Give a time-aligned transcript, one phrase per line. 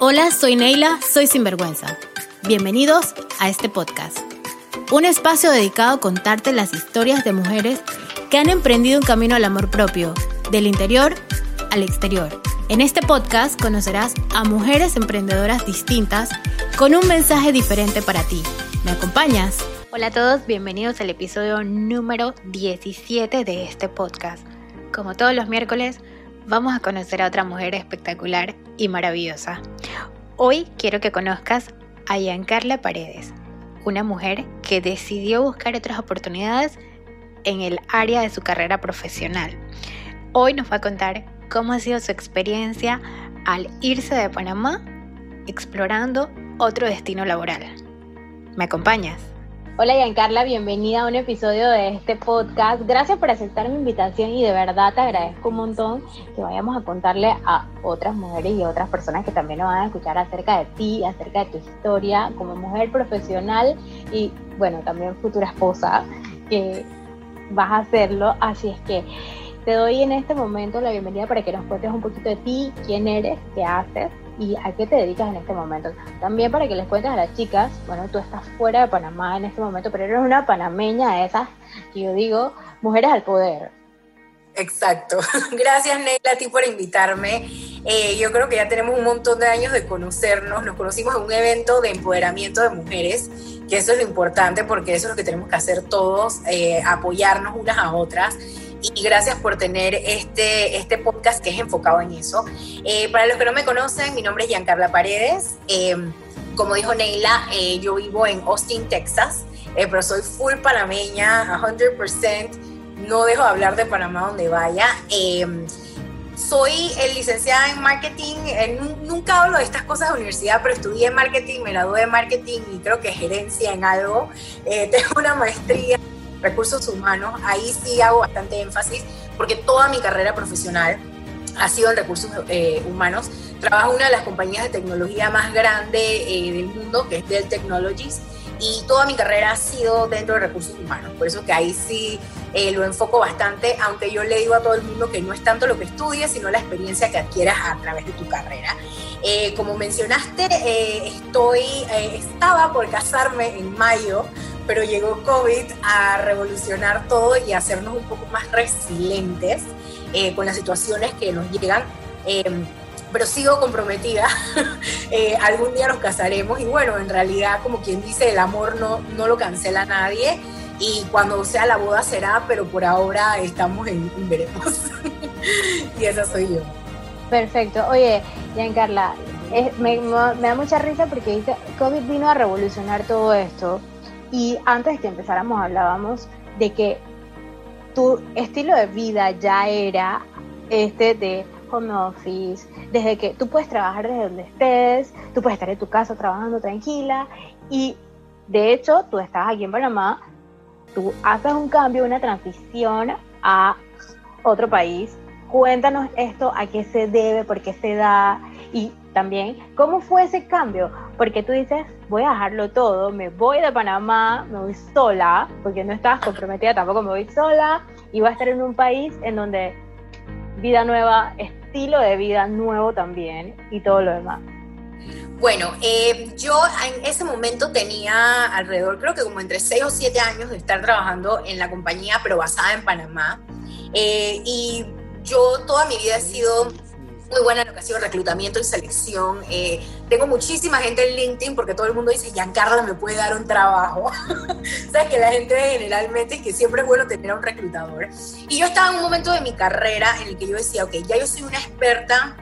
[0.00, 1.96] Hola, soy Neila, soy Sinvergüenza.
[2.48, 4.18] Bienvenidos a este podcast.
[4.90, 7.80] Un espacio dedicado a contarte las historias de mujeres
[8.28, 10.12] que han emprendido un camino al amor propio,
[10.50, 11.14] del interior
[11.70, 12.42] al exterior.
[12.68, 16.30] En este podcast conocerás a mujeres emprendedoras distintas
[16.76, 18.42] con un mensaje diferente para ti.
[18.84, 19.64] ¿Me acompañas?
[19.92, 24.44] Hola a todos, bienvenidos al episodio número 17 de este podcast.
[24.92, 26.00] Como todos los miércoles,
[26.46, 29.62] vamos a conocer a otra mujer espectacular y maravillosa.
[30.36, 31.72] Hoy quiero que conozcas
[32.08, 33.32] a Giancarla Paredes,
[33.84, 36.76] una mujer que decidió buscar otras oportunidades
[37.44, 39.56] en el área de su carrera profesional.
[40.32, 43.00] Hoy nos va a contar cómo ha sido su experiencia
[43.46, 44.84] al irse de Panamá
[45.46, 46.28] explorando
[46.58, 47.62] otro destino laboral.
[48.56, 49.33] ¿Me acompañas?
[49.76, 52.82] Hola Giancarla, bienvenida a un episodio de este podcast.
[52.86, 56.04] Gracias por aceptar mi invitación y de verdad te agradezco un montón
[56.36, 59.86] que vayamos a contarle a otras mujeres y otras personas que también nos van a
[59.86, 63.74] escuchar acerca de ti, acerca de tu historia como mujer profesional
[64.12, 66.04] y bueno, también futura esposa
[66.48, 66.86] que
[67.50, 68.36] vas a hacerlo.
[68.38, 69.02] Así es que
[69.64, 72.72] te doy en este momento la bienvenida para que nos cuentes un poquito de ti,
[72.86, 75.92] quién eres, qué haces y a qué te dedicas en este momento.
[76.20, 79.44] También para que les cuentes a las chicas, bueno, tú estás fuera de Panamá en
[79.44, 81.48] este momento, pero eres una panameña de esas
[81.92, 83.70] que yo digo, mujeres al poder.
[84.56, 85.18] Exacto.
[85.52, 87.48] Gracias, Neila, a ti por invitarme.
[87.84, 90.64] Eh, yo creo que ya tenemos un montón de años de conocernos.
[90.64, 93.30] Nos conocimos en un evento de empoderamiento de mujeres,
[93.68, 96.82] que eso es lo importante porque eso es lo que tenemos que hacer todos, eh,
[96.86, 98.36] apoyarnos unas a otras
[98.94, 102.44] y gracias por tener este, este podcast que es enfocado en eso.
[102.84, 105.56] Eh, para los que no me conocen, mi nombre es Giancarla Paredes.
[105.68, 106.12] Em,
[106.56, 109.44] como dijo Neila, eh, yo vivo en Austin, Texas,
[109.76, 112.58] eh, pero soy full panameña, 100%.
[113.08, 114.88] No dejo de hablar de Panamá donde vaya.
[115.10, 115.66] Em,
[116.36, 116.72] soy
[117.14, 118.36] licenciada en marketing,
[119.02, 122.78] nunca hablo de estas cosas de universidad, pero estudié marketing, me gradué de marketing y
[122.78, 124.28] creo que gerencia en algo.
[124.64, 125.98] tengo una maestría
[126.44, 129.02] recursos humanos, ahí sí hago bastante énfasis
[129.36, 130.98] porque toda mi carrera profesional
[131.58, 133.30] ha sido en recursos eh, humanos.
[133.60, 137.28] Trabajo en una de las compañías de tecnología más grande eh, del mundo, que es
[137.28, 138.20] Dell Technologies,
[138.60, 141.12] y toda mi carrera ha sido dentro de recursos humanos.
[141.18, 142.18] Por eso que ahí sí
[142.52, 145.42] eh, lo enfoco bastante, aunque yo le digo a todo el mundo que no es
[145.42, 148.76] tanto lo que estudies, sino la experiencia que adquieras a través de tu carrera.
[149.56, 150.48] como mencionaste,
[151.06, 154.26] estoy, estaba por casarme en mayo
[154.66, 159.62] pero llegó COVID a revolucionar todo y hacernos un poco más resilientes
[160.12, 161.84] eh, con las situaciones que nos llegan.
[163.14, 164.26] Pero sigo comprometida,
[165.12, 169.02] eh, algún día nos casaremos y bueno, en realidad como quien dice, el amor no,
[169.16, 170.40] no lo cancela nadie
[170.80, 174.90] y cuando sea la boda será, pero por ahora estamos en, veremos.
[176.00, 176.62] y esa soy yo.
[177.30, 177.86] Perfecto.
[177.88, 178.20] Oye,
[178.56, 179.14] Giancarla,
[179.78, 181.40] me, me, da mucha risa porque
[181.78, 183.80] COVID vino a revolucionar todo esto
[184.32, 186.26] y antes que empezáramos hablábamos
[186.58, 186.98] de que
[187.94, 190.22] tu estilo de vida ya era
[190.68, 195.68] este de home office, desde que tú puedes trabajar desde donde estés, tú puedes estar
[195.68, 197.26] en tu casa trabajando tranquila
[197.70, 197.96] y
[198.48, 200.20] de hecho tú estás aquí en Panamá,
[200.94, 203.76] tú haces un cambio, una transición a
[204.42, 205.16] otro país.
[205.50, 208.40] Cuéntanos esto, a qué se debe, por qué se da
[208.72, 213.60] y también cómo fue ese cambio, porque tú dices, voy a dejarlo todo, me voy
[213.60, 217.82] de Panamá, me voy sola, porque no estabas comprometida, tampoco me voy sola,
[218.12, 219.74] y voy a estar en un país en donde
[220.60, 221.34] vida nueva,
[221.74, 224.40] estilo de vida nuevo también, y todo lo demás.
[225.40, 230.20] Bueno, eh, yo en ese momento tenía alrededor, creo que como entre 6 o 7
[230.20, 233.44] años de estar trabajando en la compañía, pero basada en Panamá.
[233.92, 234.86] Eh, y
[235.24, 236.68] yo toda mi vida he sido
[237.34, 239.42] muy buena en lo que ha sido reclutamiento y selección.
[239.50, 243.36] Eh, tengo muchísima gente en LinkedIn porque todo el mundo dice, Giancarla me puede dar
[243.36, 244.10] un trabajo.
[244.92, 248.08] Sabes que la gente generalmente es que siempre es bueno tener a un reclutador.
[248.48, 250.92] Y yo estaba en un momento de mi carrera en el que yo decía, ok,
[251.06, 252.36] ya yo soy una experta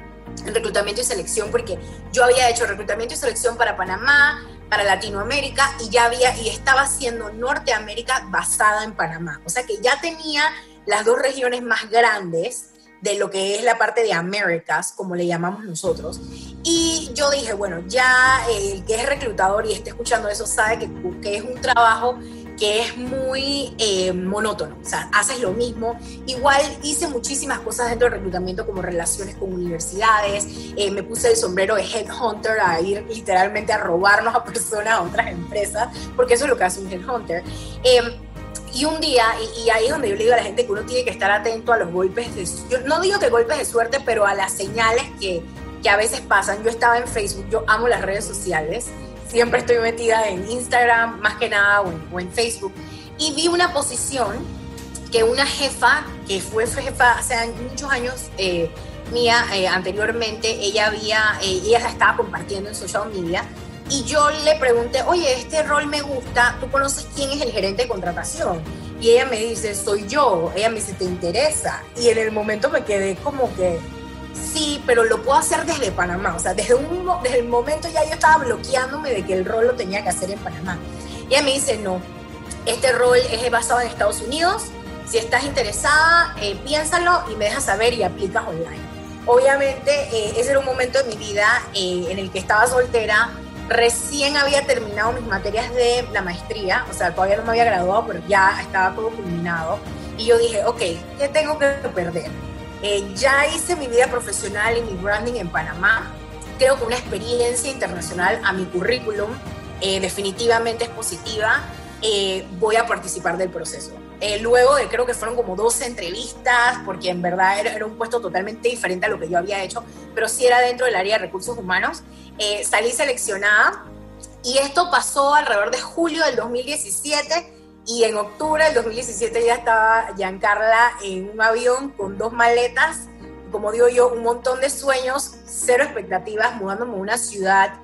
[0.47, 1.79] en reclutamiento y selección porque
[2.13, 6.83] yo había hecho reclutamiento y selección para Panamá, para Latinoamérica y ya había y estaba
[6.83, 9.41] haciendo Norteamérica basada en Panamá.
[9.45, 10.45] O sea que ya tenía
[10.87, 12.72] las dos regiones más grandes
[13.03, 16.21] de lo que es la parte de Américas, como le llamamos nosotros.
[16.63, 20.91] Y yo dije, bueno, ya el que es reclutador y esté escuchando eso sabe que,
[21.21, 22.17] que es un trabajo
[22.59, 25.99] que es muy eh, monótono, o sea, haces lo mismo.
[26.27, 30.47] Igual hice muchísimas cosas dentro del reclutamiento como relaciones con universidades,
[30.77, 35.03] eh, me puse el sombrero de headhunter a ir literalmente a robarnos a personas a
[35.03, 37.43] otras empresas, porque eso es lo que hace un headhunter.
[37.83, 38.01] Eh,
[38.75, 39.25] y un día,
[39.57, 41.31] y, ahí es donde yo le digo a la gente que uno tiene que estar
[41.31, 44.53] atento a los golpes de, yo no digo que golpes de suerte, pero a las
[44.53, 45.43] señales que,
[45.83, 46.63] que a veces pasan.
[46.63, 48.87] Yo estaba en Facebook, yo amo las redes sociales,
[49.29, 52.73] siempre estoy metida en Instagram, más que nada, o en, Facebook,
[53.19, 54.37] y vi una posición
[55.11, 57.35] que una jefa, que fue jefa hace
[57.69, 58.71] muchos años, eh,
[59.13, 63.45] mía eh, anteriormente, ella había, eh, ella la estaba compartiendo en social media,
[63.93, 67.83] y yo le pregunté, oye, este rol me gusta, ¿tú conoces quién es el gerente
[67.83, 68.63] de contratación?
[68.99, 70.51] Y ella me dice, soy yo.
[70.57, 71.83] Ella me dice, ¿te interesa?
[72.01, 73.79] Y en el momento me quedé como que,
[74.33, 76.35] sí, pero lo puedo hacer desde Panamá.
[76.35, 79.67] O sea, desde, un, desde el momento ya yo estaba bloqueándome de que el rol
[79.67, 80.79] lo tenía que hacer en Panamá.
[81.29, 82.01] Y ella me dice, no,
[82.65, 84.69] este rol es basado en Estados Unidos.
[85.07, 88.81] Si estás interesada, eh, piénsalo y me dejas saber y aplicas online.
[89.27, 93.31] Obviamente, eh, ese era un momento de mi vida eh, en el que estaba soltera,
[93.73, 98.07] Recién había terminado mis materias de la maestría, o sea, todavía no me había graduado,
[98.07, 99.79] pero ya estaba todo culminado.
[100.19, 100.79] Y yo dije, ok,
[101.19, 102.31] ¿qué tengo que perder?
[102.83, 106.13] Eh, ya hice mi vida profesional y mi branding en Panamá.
[106.59, 109.31] Creo que una experiencia internacional a mi currículum
[109.81, 111.63] eh, definitivamente es positiva.
[112.03, 113.93] Eh, voy a participar del proceso.
[114.41, 118.21] Luego de creo que fueron como 12 entrevistas, porque en verdad era, era, un puesto
[118.21, 119.85] totalmente diferente a lo que yo había hecho,
[120.15, 122.03] pero sí era dentro del área de recursos humanos.
[122.39, 123.85] Eh, salí seleccionada
[124.45, 127.53] y esto pasó alrededor de julio del 2017
[127.87, 133.09] y en octubre del 2017 ya estaba Giancarla en un avión con dos maletas,
[133.51, 137.75] como digo yo, un montón de sueños, cero expectativas, mudándome a una ciudad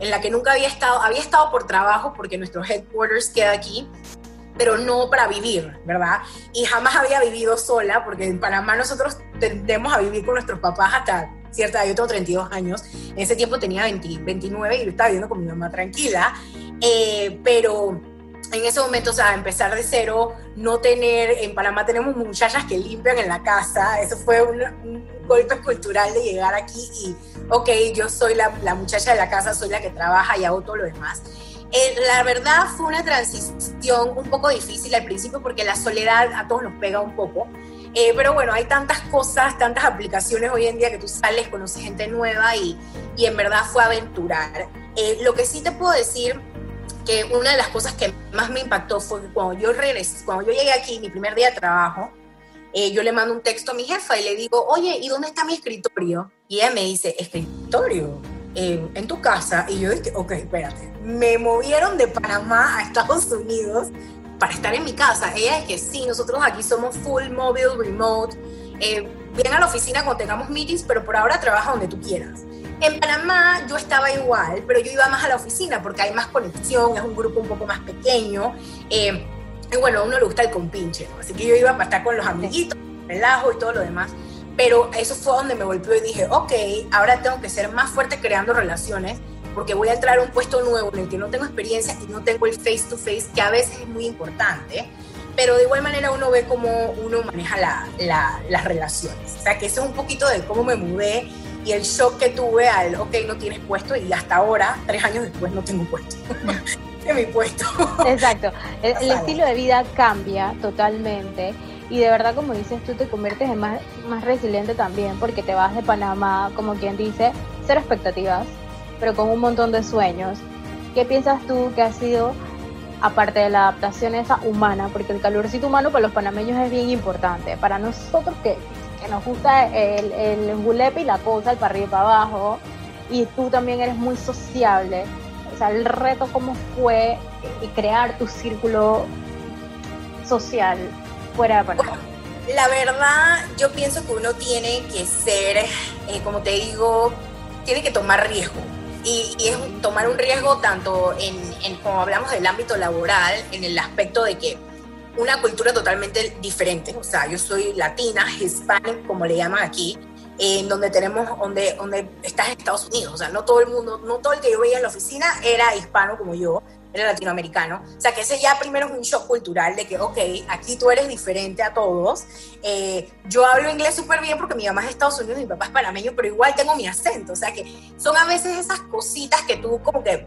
[0.00, 3.88] en la que nunca había estado, había estado por trabajo porque nuestro headquarters queda aquí,
[4.56, 6.20] pero no para vivir, ¿verdad?
[6.52, 10.94] Y jamás había vivido sola, porque en Panamá nosotros tendemos a vivir con nuestros papás
[10.94, 15.28] hasta cierta Yo tengo 32 años, en ese tiempo tenía 29 y yo estaba viviendo
[15.28, 16.34] con mi mamá tranquila,
[16.80, 18.00] eh, pero
[18.52, 22.78] en ese momento, o sea, empezar de cero, no tener, en Panamá tenemos muchachas que
[22.78, 27.16] limpian en la casa, eso fue un, golpe cultural de llegar aquí y,
[27.48, 30.60] ok, yo soy la, la, muchacha de la casa, soy la que trabaja y hago
[30.60, 31.22] todo lo demás.
[31.76, 36.46] Eh, la verdad fue una transición un poco difícil al principio porque la soledad a
[36.46, 37.48] todos nos pega un poco.
[37.94, 41.82] Eh, pero bueno, hay tantas cosas, tantas aplicaciones hoy en día que tú sales, conoces
[41.82, 42.78] gente nueva y,
[43.16, 44.68] y en verdad fue aventurar.
[44.94, 46.40] Eh, lo que sí te puedo decir
[47.04, 50.44] que una de las cosas que más me impactó fue que cuando yo regresé, cuando
[50.44, 52.12] yo llegué aquí, mi primer día de trabajo,
[52.92, 55.44] yo le mando un texto a mi jefa y le digo, oye, ¿y dónde está
[55.44, 56.30] mi escritorio?
[56.48, 58.20] Y ella me dice, ¿escritorio?
[58.54, 59.66] En tu casa.
[59.68, 60.92] Y yo dije, ok, espérate.
[61.02, 63.88] Me movieron de Panamá a Estados Unidos
[64.38, 65.32] para estar en mi casa.
[65.34, 68.36] Ella es que sí, nosotros aquí somos full mobile, remote.
[68.80, 72.42] Eh, ven a la oficina cuando tengamos meetings, pero por ahora trabaja donde tú quieras.
[72.80, 76.26] En Panamá yo estaba igual, pero yo iba más a la oficina porque hay más
[76.26, 78.54] conexión, es un grupo un poco más pequeño.
[78.90, 79.24] Eh,
[79.72, 82.16] y bueno, a uno le gusta el compinche, así que yo iba para estar con
[82.16, 82.78] los amiguitos,
[83.08, 84.12] relajo y todo lo demás.
[84.56, 86.52] Pero eso fue donde me golpeó y dije, ok,
[86.92, 89.18] ahora tengo que ser más fuerte creando relaciones
[89.54, 92.10] porque voy a entrar a un puesto nuevo en el que no tengo experiencia y
[92.10, 94.86] no tengo el face to face, que a veces es muy importante,
[95.36, 99.36] pero de igual manera uno ve cómo uno maneja la, las relaciones.
[99.38, 101.28] O sea, que eso es un poquito de cómo me mudé
[101.64, 105.24] y el shock que tuve al, ok, no tienes puesto y hasta ahora, tres años
[105.24, 106.16] después, no tengo puesto.
[107.06, 107.64] en mi puesto.
[108.06, 108.52] Exacto.
[108.82, 111.54] El, el, estilo de vida cambia totalmente
[111.90, 115.54] y de verdad, como dices, tú te conviertes en más, más resiliente también porque te
[115.54, 117.32] vas de Panamá, como quien dice,
[117.66, 118.46] cero expectativas,
[119.00, 120.38] pero con un montón de sueños.
[120.94, 122.32] ¿Qué piensas tú que ha sido,
[123.02, 126.88] aparte de la adaptación esa humana, porque el calorcito humano para los panameños es bien
[126.88, 128.56] importante, para nosotros que,
[129.02, 132.58] que nos gusta el, el bulepe y la cosa, el para arriba y para abajo,
[133.10, 135.04] y tú también eres muy sociable,
[135.52, 137.18] o sea, el reto cómo fue
[137.74, 139.04] crear tu círculo
[140.24, 140.78] social
[141.34, 141.98] fuera de Panamá.
[142.54, 147.12] La verdad, yo pienso que uno tiene que ser, eh, como te digo,
[147.64, 148.60] tiene que tomar riesgo.
[149.02, 154.24] Y, es tomar un riesgo tanto en, como hablamos del ámbito laboral, en el aspecto
[154.24, 154.58] de que
[155.16, 159.98] una cultura totalmente diferente, o sea, yo soy latina, hispana, como le llaman aquí,
[160.38, 164.00] en donde tenemos, donde, donde estás en Estados Unidos, o sea, no todo el mundo,
[164.04, 166.62] no todo el que yo veía en la oficina era hispano como yo,
[166.94, 167.82] era latinoamericano.
[167.96, 170.16] O sea, que ese ya primero es un shock cultural de que, ok,
[170.48, 172.24] aquí tú eres diferente a todos.
[172.62, 175.48] Eh, yo hablo inglés súper bien porque mi mamá es de Estados Unidos y mi
[175.48, 177.32] papá es panameño, pero igual tengo mi acento.
[177.32, 177.64] O sea, que
[177.96, 180.26] son a veces esas cositas que tú como que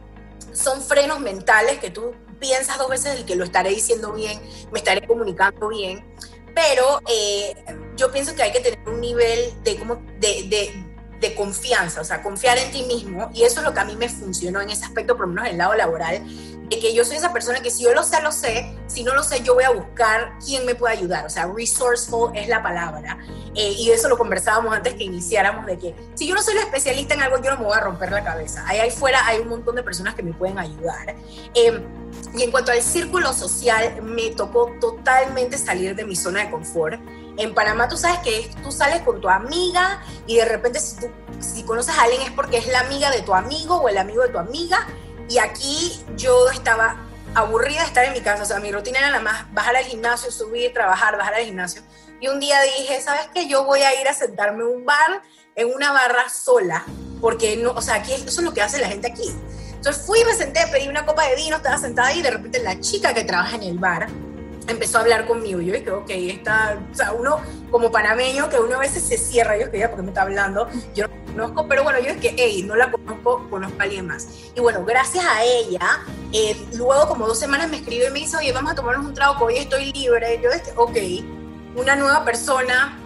[0.53, 4.39] son frenos mentales que tú piensas dos veces el que lo estaré diciendo bien,
[4.71, 6.05] me estaré comunicando bien.
[6.53, 7.55] Pero eh,
[7.95, 10.87] yo pienso que hay que tener un nivel de, como, de, de
[11.19, 13.95] de confianza, o sea, confiar en ti mismo, y eso es lo que a mí
[13.95, 16.23] me funcionó en ese aspecto, por lo menos en el lado laboral,
[16.69, 19.13] de que yo soy esa persona que si yo lo sé, lo sé, si no
[19.13, 22.61] lo sé, yo voy a buscar quién me puede ayudar, o sea, resourceful es la
[22.61, 23.17] palabra,
[23.55, 26.61] eh, y eso lo conversábamos antes que iniciáramos, de que si yo no soy la
[26.61, 29.39] especialista en algo, yo no me voy a romper la cabeza, ahí, ahí fuera hay
[29.39, 31.15] un montón de personas que me pueden ayudar.
[31.53, 31.81] Eh,
[32.35, 36.99] y en cuanto al círculo social, me tocó totalmente salir de mi zona de confort.
[37.37, 41.07] En Panamá tú sabes que tú sales con tu amiga y de repente si, tú,
[41.39, 44.23] si conoces a alguien es porque es la amiga de tu amigo o el amigo
[44.23, 44.87] de tu amiga.
[45.29, 46.97] Y aquí yo estaba
[47.35, 49.83] aburrida de estar en mi casa, o sea, mi rutina era nada más bajar al
[49.83, 51.81] gimnasio, subir, trabajar, bajar al gimnasio.
[52.19, 53.47] Y un día dije, ¿sabes qué?
[53.47, 55.21] Yo voy a ir a sentarme en un bar,
[55.55, 56.83] en una barra sola,
[57.21, 59.33] porque no, o sea, aquí eso es lo que hace la gente aquí
[59.77, 62.79] entonces fui, me senté, pedí una copa de vino, estaba sentada y de repente la
[62.79, 64.07] chica que trabaja en el bar
[64.67, 65.61] empezó a hablar conmigo.
[65.61, 69.57] Yo dije, ok, está, o sea, uno como panameño que uno a veces se cierra,
[69.57, 70.67] yo dije, ¿por qué me está hablando?
[70.93, 74.27] Yo no conozco, pero bueno, yo dije, hey, no la conozco, conozco a alguien más.
[74.55, 75.99] Y bueno, gracias a ella,
[76.33, 79.13] eh, luego como dos semanas me escribió y me dice, oye, vamos a tomarnos un
[79.13, 80.39] trago, hoy estoy libre.
[80.41, 80.97] Yo dije, ok,
[81.75, 82.97] una nueva persona,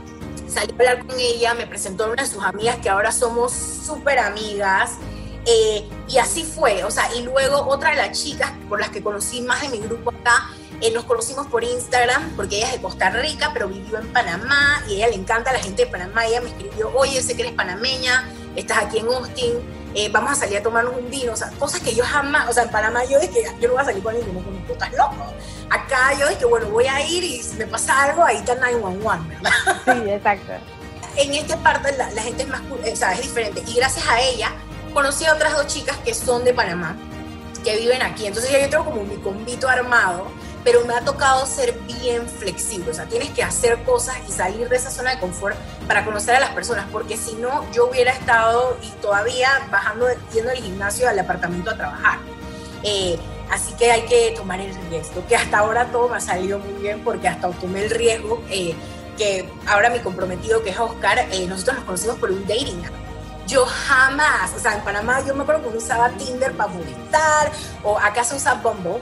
[0.48, 3.52] salí a hablar con ella, me presentó a una de sus amigas que ahora somos
[3.52, 4.98] súper amigas.
[5.46, 9.02] Eh, y así fue, o sea, y luego otra de las chicas por las que
[9.02, 10.52] conocí más de mi grupo acá,
[10.82, 14.84] eh, nos conocimos por Instagram, porque ella es de Costa Rica, pero vivió en Panamá,
[14.88, 17.36] y a ella le encanta a la gente de Panamá, ella me escribió, oye, sé
[17.36, 19.54] que eres panameña, estás aquí en Austin,
[19.94, 22.54] eh, vamos a salir a tomarnos un vino, o sea, cosas que yo jamás, o
[22.54, 24.92] sea, en Panamá yo dije, yo no voy a salir con ninguno, como tú estás
[24.94, 25.34] loco.
[25.70, 29.28] Acá yo dije, bueno, voy a ir y si me pasa algo, ahí está 911,
[29.28, 29.52] ¿verdad?
[30.04, 30.54] Sí, exacto.
[31.18, 34.22] En esta parte la, la gente es más, o sea, es diferente, y gracias a
[34.22, 34.52] ella,
[34.94, 36.96] conocí a otras dos chicas que son de Panamá,
[37.64, 38.26] que viven aquí.
[38.26, 40.28] Entonces ya yo tengo como mi convito armado,
[40.64, 42.92] pero me ha tocado ser bien flexible.
[42.92, 45.56] O sea, tienes que hacer cosas y salir de esa zona de confort
[45.88, 50.52] para conocer a las personas, porque si no, yo hubiera estado y todavía bajando, yendo
[50.52, 52.20] al gimnasio al apartamento a trabajar.
[52.84, 53.18] Eh,
[53.50, 56.82] así que hay que tomar el riesgo, que hasta ahora todo me ha salido muy
[56.82, 58.44] bien porque hasta tomé el riesgo.
[58.50, 58.76] Eh,
[59.18, 62.82] que ahora mi comprometido, que es Oscar, eh, nosotros nos conocimos por un dating
[63.52, 67.52] yo jamás, o sea, en Panamá yo me acuerdo que usaba Tinder para molestar,
[67.84, 69.02] o acá se usa Bumble,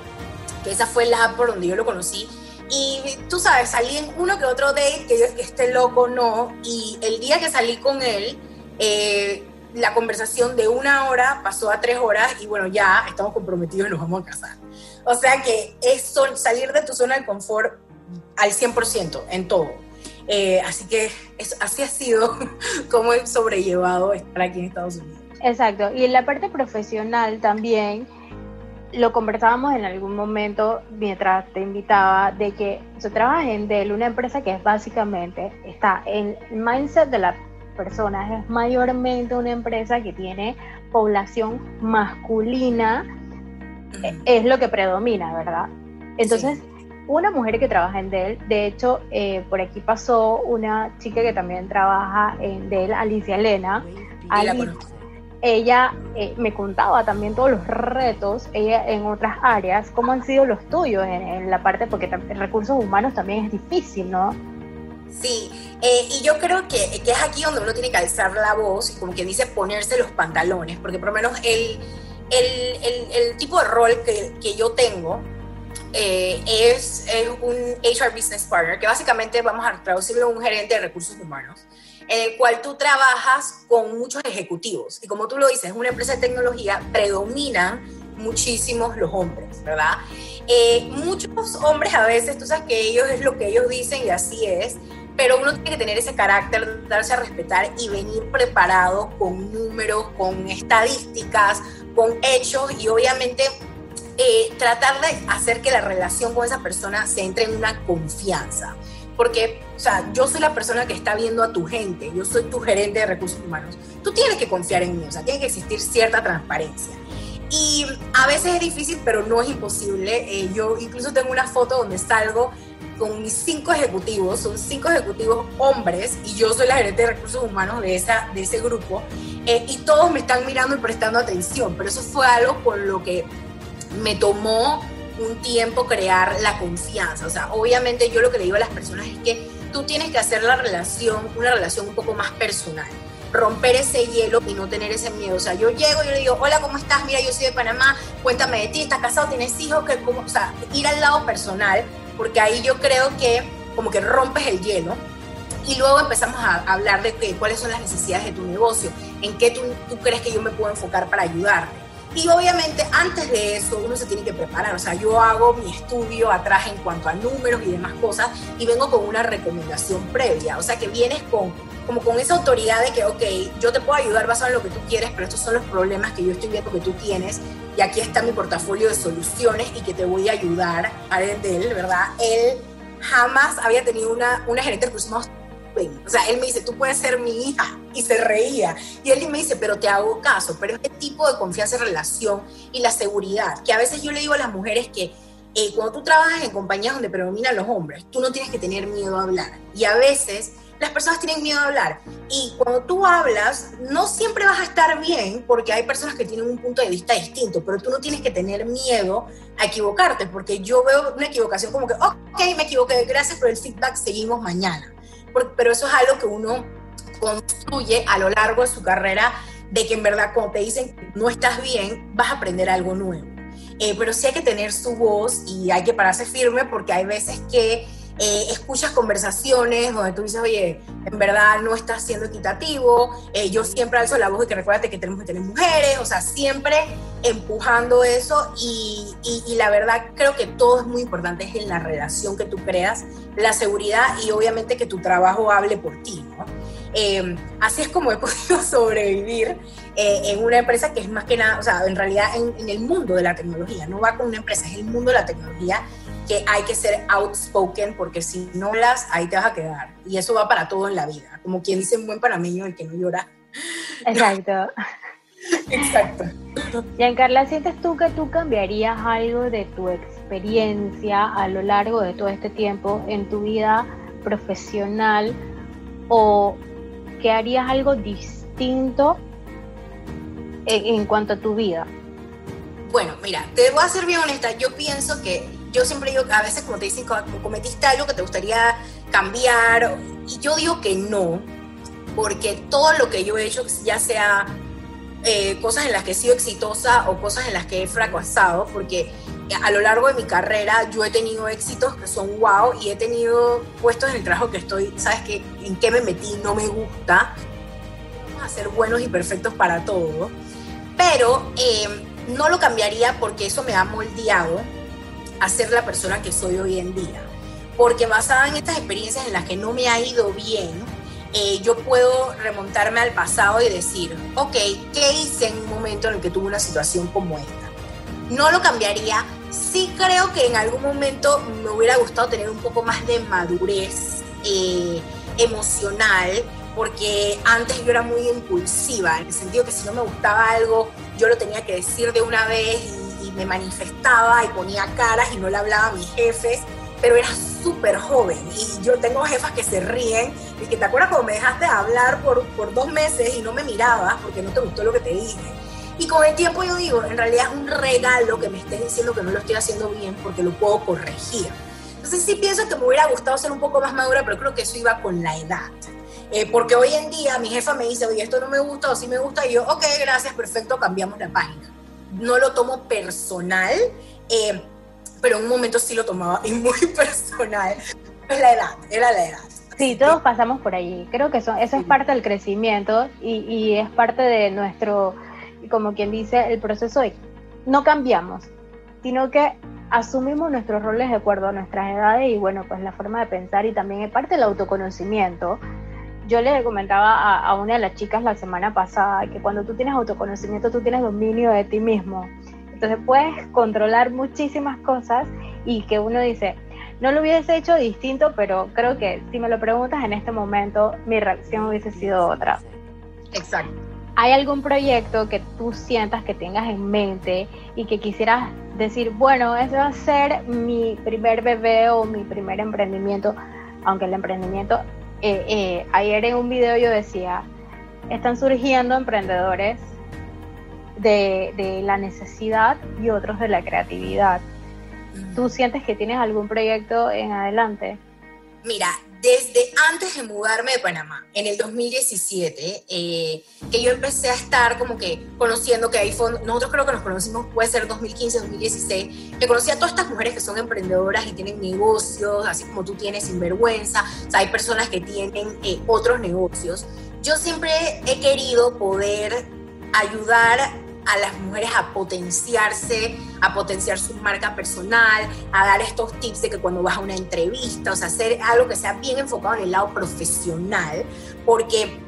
[0.64, 2.28] que esa fue la app por donde yo lo conocí.
[2.70, 7.00] Y tú sabes, salí en uno que otro date, que yo este loco no, y
[7.02, 8.38] el día que salí con él,
[8.78, 13.88] eh, la conversación de una hora pasó a tres horas y bueno, ya estamos comprometidos
[13.88, 14.58] y nos vamos a casar.
[15.06, 17.74] O sea que es salir de tu zona de confort
[18.38, 19.72] al 100% en todo.
[20.28, 21.12] Eh, así que
[21.60, 22.38] así ha sido
[22.92, 25.20] como he sobrellevado estar aquí en Estados Unidos.
[25.42, 28.08] Exacto, y en la parte profesional también
[28.94, 34.08] lo conversábamos en algún momento mientras te invitaba de que se trabaja en Dell, una
[34.08, 37.36] empresa que es básicamente, está en el mindset de las
[37.78, 40.56] personas, es mayormente una empresa que tiene
[40.92, 43.06] población masculina,
[44.26, 45.70] es lo que predomina, ¿verdad?
[46.18, 46.62] Entonces,
[47.08, 48.38] una mujer que trabaja en Dell.
[48.48, 53.84] De hecho, eh, por aquí pasó una chica que también trabaja en Dell, Alicia Elena.
[55.42, 60.46] Ella eh, me contaba también todos los retos ella en otras áreas, cómo han sido
[60.46, 64.36] los tuyos en, la parte, porque recursos humanos también es difícil, ¿no?
[65.22, 65.50] Sí,
[65.82, 68.92] eh, y yo creo que, que, es aquí donde uno tiene que alzar la voz
[68.92, 71.80] como quien dice ponerse los pantalones, porque por lo menos el,
[72.32, 75.22] el, el, el tipo de rol que, que yo tengo,
[75.94, 77.06] eh, es,
[77.42, 81.66] un HR Business Partner, que básicamente vamos a traducirlo a un gerente de recursos humanos,
[82.10, 85.00] en el cual tú trabajas con muchos ejecutivos.
[85.02, 87.88] Y como tú lo dices, es una empresa de tecnología, predominan
[88.18, 90.00] muchísimos los hombres, ¿verdad?
[90.48, 94.10] Eh, muchos hombres a veces, tú sabes que ellos es lo que ellos dicen y
[94.10, 94.76] así es,
[95.16, 100.08] pero uno tiene que tener ese carácter, darse a respetar y venir preparado con números,
[100.18, 101.62] con estadísticas,
[101.96, 103.44] con hechos y obviamente
[104.18, 108.76] eh, tratar de hacer que la relación con esa persona se entre en una confianza.
[109.20, 112.44] Porque, o sea, yo soy la persona que está viendo a tu gente, yo soy
[112.44, 113.78] tu gerente de recursos humanos.
[114.02, 116.94] Tú tienes que confiar en mí, o sea, tiene que existir cierta transparencia.
[117.50, 120.24] Y a veces es difícil, pero no es imposible.
[120.26, 122.54] Eh, yo incluso tengo una foto donde salgo
[122.98, 127.44] con mis cinco ejecutivos, son cinco ejecutivos hombres y yo soy la gerente de recursos
[127.44, 129.04] humanos de, esa, de ese grupo
[129.46, 133.04] eh, y todos me están mirando y prestando atención, pero eso fue algo con lo
[133.04, 133.26] que
[134.02, 134.82] me tomó
[135.20, 137.28] un tiempo crear la confianza.
[137.28, 140.12] O sea, obviamente yo lo que le digo a las personas es que tú tienes
[140.12, 142.88] que hacer la relación, una relación un poco más personal.
[143.32, 145.36] Romper ese hielo y no tener ese miedo.
[145.36, 147.06] O sea, yo llego y le digo, hola, ¿cómo estás?
[147.06, 149.28] Mira, yo soy de Panamá, cuéntame de ti, ¿estás casado?
[149.28, 149.86] ¿Tienes hijos?
[149.86, 151.84] que O sea, ir al lado personal,
[152.18, 153.44] porque ahí yo creo que
[153.76, 154.96] como que rompes el hielo
[155.68, 158.90] y luego empezamos a hablar de cuáles son las necesidades de tu negocio,
[159.22, 161.89] en qué tú, tú crees que yo me puedo enfocar para ayudarte.
[162.16, 165.72] Y obviamente antes de eso uno se tiene que preparar, o sea, yo hago mi
[165.72, 170.58] estudio atrás en cuanto a números y demás cosas y vengo con una recomendación previa,
[170.58, 171.54] o sea, que vienes con
[171.90, 174.70] como con esa autoridad de que, ok, yo te puedo ayudar basado en lo que
[174.70, 177.42] tú quieres, pero estos son los problemas que yo estoy viendo que tú tienes
[177.76, 180.92] y aquí está mi portafolio de soluciones y que te voy a ayudar.
[181.10, 181.40] A él,
[181.74, 182.10] ¿verdad?
[182.20, 182.60] Él
[183.00, 185.32] jamás había tenido una, una gerente de recursos
[186.06, 187.78] o sea, él me dice, tú puedes ser mi hija.
[187.94, 188.76] Y se reía.
[189.04, 190.58] Y él me dice, pero te hago caso.
[190.60, 194.20] Pero este tipo de confianza en relación y la seguridad, que a veces yo le
[194.20, 195.12] digo a las mujeres que
[195.56, 198.88] eh, cuando tú trabajas en compañías donde predominan los hombres, tú no tienes que tener
[198.88, 199.52] miedo a hablar.
[199.74, 202.00] Y a veces las personas tienen miedo a hablar.
[202.30, 206.48] Y cuando tú hablas, no siempre vas a estar bien porque hay personas que tienen
[206.48, 209.26] un punto de vista distinto, pero tú no tienes que tener miedo
[209.58, 213.58] a equivocarte, porque yo veo una equivocación como que, ok, me equivoqué, gracias por el
[213.58, 214.94] feedback, seguimos mañana
[215.56, 216.66] pero eso es algo que uno
[217.20, 219.34] construye a lo largo de su carrera,
[219.72, 223.28] de que en verdad cuando te dicen no estás bien, vas a aprender algo nuevo.
[223.80, 227.06] Eh, pero sí hay que tener su voz y hay que pararse firme porque hay
[227.06, 227.88] veces que
[228.22, 233.64] eh, escuchas conversaciones donde tú dices, oye, en verdad no estás siendo equitativo, eh, yo
[233.64, 236.76] siempre alzo la voz de que recuérdate que tenemos que tener mujeres, o sea, siempre
[237.24, 239.16] empujando eso y,
[239.48, 242.58] y, la verdad creo que todo es muy importante, es en la relación que tú
[242.58, 243.06] creas,
[243.38, 246.26] la seguridad y obviamente que tu trabajo hable por ti.
[246.94, 249.58] Eh, así es como he podido sobrevivir
[249.96, 252.80] en una empresa que es más que nada, o sea, en realidad en, en, el
[252.80, 255.84] mundo de la tecnología, no va con una empresa, es el mundo de la tecnología
[256.30, 259.96] que hay que ser outspoken porque si no las, ahí te vas a quedar.
[260.06, 261.40] Y eso va para todo en la vida.
[261.42, 263.28] Como quien dice un buen panameño, el que no llora.
[264.06, 264.52] Exacto.
[265.72, 266.26] Exacto.
[266.98, 272.28] Giancarla, ¿sientes tú que tú cambiarías algo de tu experiencia a lo largo de todo
[272.28, 273.88] este tiempo en tu vida
[274.24, 275.34] profesional
[276.10, 276.56] o
[277.22, 279.18] que harías algo distinto
[280.68, 281.88] en, en cuanto a tu vida?
[282.92, 284.52] Bueno, mira, te voy a ser bien honesta.
[284.58, 287.06] Yo pienso que yo siempre digo, a veces como te dicen,
[287.44, 288.78] cometiste algo que te gustaría
[289.12, 289.98] cambiar,
[290.28, 291.42] y yo digo que no,
[292.16, 294.46] porque todo lo que yo he hecho, ya sea
[295.24, 298.66] eh, cosas en las que he sido exitosa o cosas en las que he fracasado,
[298.68, 299.12] porque
[299.64, 302.96] a lo largo de mi carrera yo he tenido éxitos que son wow y he
[302.96, 305.44] tenido puestos en el trabajo que estoy, ¿sabes qué?
[305.64, 306.40] ¿En qué me metí?
[306.44, 307.36] No me gusta.
[308.28, 310.30] Vamos a ser buenos y perfectos para todo,
[310.96, 311.88] pero eh,
[312.30, 314.62] no lo cambiaría porque eso me ha moldeado
[315.40, 317.22] a ser la persona que soy hoy en día.
[317.78, 320.72] Porque basada en estas experiencias en las que no me ha ido bien,
[321.34, 324.54] eh, yo puedo remontarme al pasado y decir, ok,
[324.94, 327.54] ¿qué hice en un momento en el que tuve una situación como esta?
[328.30, 329.26] No lo cambiaría.
[329.52, 334.22] Sí creo que en algún momento me hubiera gustado tener un poco más de madurez
[334.44, 335.02] eh,
[335.38, 336.44] emocional,
[336.76, 340.90] porque antes yo era muy impulsiva, en el sentido que si no me gustaba algo,
[341.18, 342.99] yo lo tenía que decir de una vez
[343.32, 346.60] me manifestaba y ponía caras y no le hablaba a mis jefes,
[347.02, 347.28] pero era
[347.64, 351.34] súper joven y yo tengo jefas que se ríen y que te acuerdas cuando me
[351.34, 354.84] dejaste de hablar por, por dos meses y no me mirabas porque no te gustó
[354.84, 355.40] lo que te dije.
[355.98, 359.14] Y con el tiempo yo digo, en realidad es un regalo que me estés diciendo
[359.14, 361.50] que no lo estoy haciendo bien porque lo puedo corregir.
[361.96, 364.62] Entonces sí pienso que me hubiera gustado ser un poco más madura, pero creo que
[364.62, 365.70] eso iba con la edad.
[366.32, 368.96] Eh, porque hoy en día mi jefa me dice, oye, esto no me gusta o
[368.96, 371.79] sí me gusta, y yo, ok, gracias, perfecto, cambiamos la página
[372.14, 373.74] no lo tomo personal,
[374.30, 374.62] eh,
[375.22, 377.76] pero en un momento sí lo tomaba y muy personal.
[378.30, 379.40] Es la edad, era la edad.
[379.78, 381.08] Sí, todos pasamos por allí.
[381.10, 385.16] Creo que eso, eso es parte del crecimiento y, y, es parte de nuestro,
[385.72, 387.14] como quien dice, el proceso de
[387.66, 388.44] no cambiamos,
[389.02, 389.58] sino que
[389.90, 393.66] asumimos nuestros roles de acuerdo a nuestras edades y bueno, pues la forma de pensar
[393.66, 395.60] y también es parte del autoconocimiento
[396.30, 399.96] yo le comentaba a, una de las chicas la semana pasada que cuando tú tienes
[399.96, 402.30] autoconocimiento, tú tienes dominio de ti mismo.
[402.72, 405.28] Entonces puedes controlar muchísimas cosas
[405.66, 406.56] y que uno dice,
[407.02, 410.96] no lo hubiese hecho distinto, pero creo que si me lo preguntas en este momento,
[411.08, 412.60] mi reacción hubiese sido otra.
[413.34, 413.74] Exacto.
[414.16, 419.56] ¿Hay algún proyecto que tú sientas que tengas en mente y que quisieras decir, bueno,
[419.58, 423.34] ese va a ser mi primer bebé o mi primer emprendimiento?
[423.86, 424.82] Aunque el emprendimiento
[425.22, 427.44] eh, eh, ayer en un video yo decía,
[428.10, 429.80] están surgiendo emprendedores
[430.98, 434.42] de, de, la necesidad y otros de la creatividad.
[435.36, 437.98] ¿Tú sientes que tienes algún proyecto en adelante?
[438.66, 438.88] Mira,
[439.22, 444.78] desde antes de mudarme de Panamá, en el 2017, eh, que yo empecé a estar
[444.78, 449.38] como que conociendo que hay fondos, nosotros creo que nos conocimos, puede ser 2015, 2016,
[449.40, 452.96] que conocí a todas estas mujeres que son emprendedoras y tienen negocios, así como tú
[452.96, 456.86] tienes sinvergüenza, o sea, hay personas que tienen eh, otros negocios.
[457.22, 457.72] Yo siempre
[458.06, 459.46] he querido poder
[459.94, 460.72] ayudar
[461.06, 466.50] a las mujeres a potenciarse, a potenciar su marca personal, a dar estos tips de
[466.50, 469.64] que cuando vas a una entrevista, o sea, hacer algo que sea bien enfocado en
[469.64, 471.04] el lado profesional,
[471.46, 472.00] porque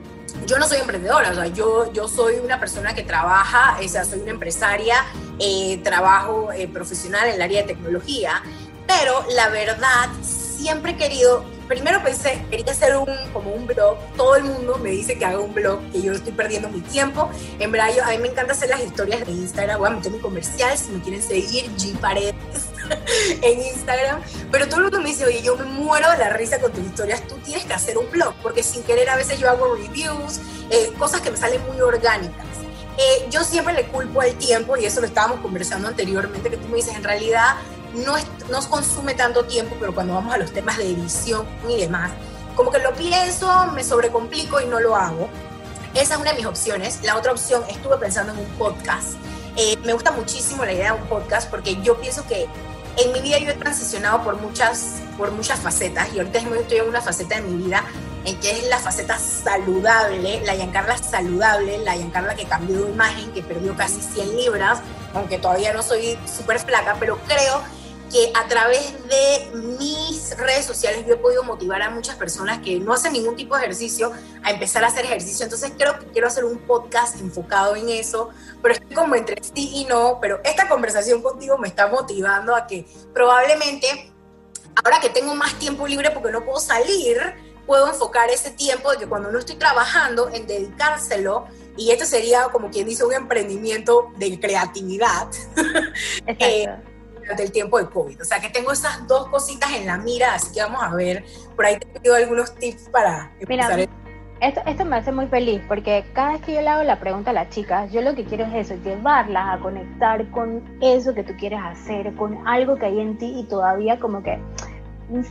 [0.45, 4.05] yo no soy emprendedora, o sea, yo, yo soy una persona que trabaja, o sea,
[4.05, 5.05] soy una empresaria,
[5.39, 8.41] eh, trabajo eh, profesional en el área de tecnología,
[8.87, 13.97] pero la verdad, siempre he querido primero pensé, quería hacer un, como un blog.
[14.17, 17.31] Todo el mundo me dice que haga un blog, que yo estoy perdiendo mi tiempo.
[17.59, 19.79] En verdad, yo, a mí me encanta hacer las historias de Instagram.
[19.79, 22.35] Voy a meter mi comercial si me quieren seguir, G Paredes
[23.41, 24.21] en Instagram.
[24.51, 26.83] Pero todo el mundo me dice, oye, yo me muero de la risa con tus
[26.83, 27.25] historias.
[27.25, 30.91] Tú tienes que hacer un blog, porque sin querer a veces yo hago reviews, eh,
[30.99, 32.45] cosas que me salen muy orgánicas.
[32.97, 36.67] Eh, yo siempre le culpo al tiempo, y eso lo estábamos conversando anteriormente, que tú
[36.67, 37.55] me dices, en realidad
[37.93, 38.15] no,
[38.49, 42.11] nos consume tanto tiempo, pero cuando vamos a los temas de edición y demás,
[42.55, 45.29] como que lo pienso, me sobrecomplico y no lo hago.
[45.93, 46.99] Esa es una de mis opciones.
[47.03, 49.15] La otra opción, estuve pensando en un podcast.
[49.57, 52.47] Eh, me gusta muchísimo la idea de un podcast porque yo pienso que
[52.97, 56.87] en mi vida yo he transicionado por muchas, por muchas facetas y ahorita estoy en
[56.87, 57.83] una faceta de mi vida
[58.25, 63.31] en que es la faceta saludable, la Giancarla saludable, la Giancarla que cambió de imagen,
[63.31, 64.79] que perdió casi 100 libras,
[65.13, 67.61] aunque todavía no soy súper flaca, pero creo
[68.11, 72.79] que a través de mis redes sociales yo he podido motivar a muchas personas que
[72.79, 74.11] no hacen ningún tipo de ejercicio
[74.43, 75.45] a empezar a hacer ejercicio.
[75.45, 78.29] Entonces creo que quiero hacer un podcast enfocado en eso,
[78.61, 82.67] pero estoy como entre sí y no, pero esta conversación contigo me está motivando a
[82.67, 84.11] que probablemente,
[84.83, 87.17] ahora que tengo más tiempo libre porque no puedo salir,
[87.65, 91.47] puedo enfocar ese tiempo de que cuando no estoy trabajando en dedicárselo
[91.77, 95.29] y esto sería como quien dice un emprendimiento de creatividad.
[96.27, 96.90] Exacto.
[97.31, 98.21] Durante el tiempo de COVID.
[98.21, 101.23] O sea que tengo esas dos cositas en la mira, así que vamos a ver.
[101.55, 103.77] Por ahí te pido algunos tips para empezar.
[103.77, 103.89] Mira,
[104.41, 107.29] esto, esto me hace muy feliz porque cada vez que yo le hago la pregunta
[107.29, 111.23] a las chicas, yo lo que quiero es eso, llevarlas a conectar con eso que
[111.23, 114.39] tú quieres hacer, con algo que hay en ti y todavía como que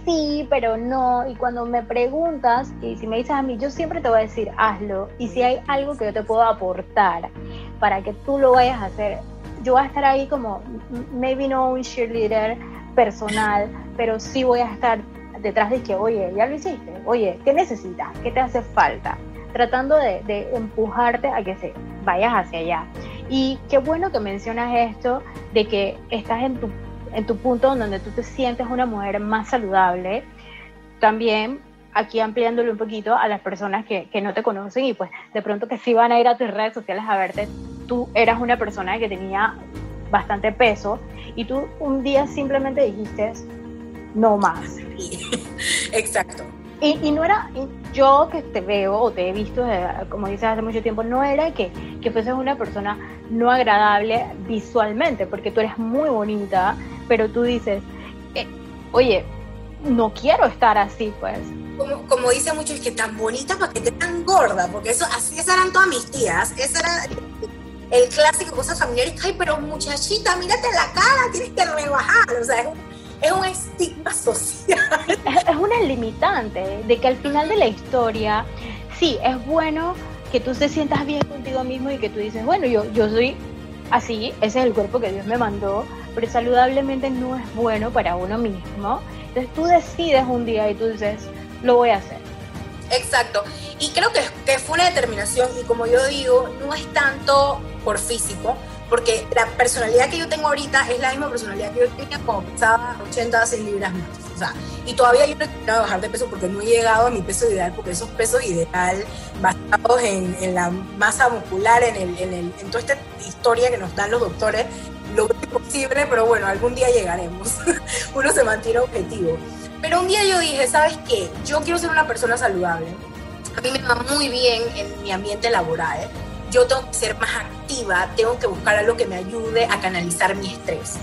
[0.05, 1.29] sí, pero no.
[1.29, 4.23] Y cuando me preguntas, y si me dices a mí, yo siempre te voy a
[4.23, 5.09] decir, hazlo.
[5.19, 7.31] Y si hay algo que yo te puedo aportar
[7.79, 9.19] para que tú lo vayas a hacer,
[9.63, 10.63] yo voy a estar ahí como,
[11.13, 12.57] maybe no un cheerleader
[12.95, 15.01] personal, pero sí voy a estar
[15.41, 18.09] detrás de que, oye, ya lo hiciste, oye, ¿qué necesitas?
[18.23, 19.17] ¿Qué te hace falta?
[19.53, 21.73] Tratando de, de empujarte a que se
[22.05, 22.85] vayas hacia allá.
[23.29, 26.69] Y qué bueno que mencionas esto de que estás en tu,
[27.15, 30.25] en tu punto donde tú te sientes una mujer más saludable.
[31.01, 31.61] También
[31.95, 35.43] aquí ampliándolo un poquito a las personas que, que, no te conocen y pues de
[35.43, 37.49] pronto que sí van a ir a tus redes sociales a verte,
[37.87, 39.55] tú eras una persona que tenía
[40.11, 40.99] bastante peso
[41.37, 43.33] y tú un día simplemente dijiste,
[44.15, 44.77] no más.
[45.93, 46.45] Exacto.
[46.81, 47.51] Y, y no era,
[47.93, 49.67] yo que te veo o te he visto,
[50.09, 52.97] como dices hace mucho tiempo, no era que, que fueses una persona
[53.29, 56.77] no agradable visualmente, porque tú eres muy bonita,
[57.07, 57.83] pero tú dices,
[58.35, 58.47] eh,
[58.93, 59.25] oye,
[59.85, 61.39] no quiero estar así, pues
[61.81, 65.07] como, como dice mucho, es que tan bonita para que esté tan gorda, porque eso,
[65.17, 67.07] así esas eran todas mis tías, ese era
[67.91, 72.71] el, clásico cosas familiares, ay, pero muchachita, mírate la cara, tienes que rebajar, o sea,
[73.23, 74.79] es un, estigma social.
[75.09, 78.45] Es, una limitante de que al final de la historia,
[78.99, 79.95] sí, es bueno
[80.31, 83.37] que tú te sientas bien contigo mismo y que tú dices, bueno, yo, yo soy
[83.91, 88.17] así, ese es el cuerpo que Dios me mandó, pero saludablemente no es bueno para
[88.17, 89.01] uno mismo.
[89.29, 91.29] Entonces tú decides un día y tú dices,
[91.63, 92.19] lo voy a hacer.
[92.91, 93.45] Exacto.
[93.79, 98.57] Y creo que, fue una determinación y como yo digo, no es tanto por físico,
[98.89, 102.51] porque la personalidad que yo tengo ahorita es la misma personalidad que yo tenía cuando
[102.51, 104.03] pesaba 80 100 libras más.
[104.35, 104.55] O sea,
[104.87, 107.21] y todavía yo no he querido bajar de peso porque no he llegado a mi
[107.21, 109.05] peso ideal, porque esos pesos ideal
[109.41, 113.79] basados en, en la masa muscular, en, el, en, el, en toda esta historia que
[113.79, 114.67] nos dan los doctores,
[115.15, 117.59] lo es posible, pero bueno, algún día llegaremos.
[118.15, 119.39] Uno se mantiene objetivo.
[119.81, 121.31] Pero un día yo dije, ¿sabes qué?
[121.47, 122.87] Yo quiero ser una persona saludable.
[123.57, 126.09] A mí me va muy bien en mi ambiente laboral.
[126.51, 130.35] Yo tengo que ser más activa, tengo que buscar algo que me ayude a canalizar
[130.37, 130.97] mi estrés.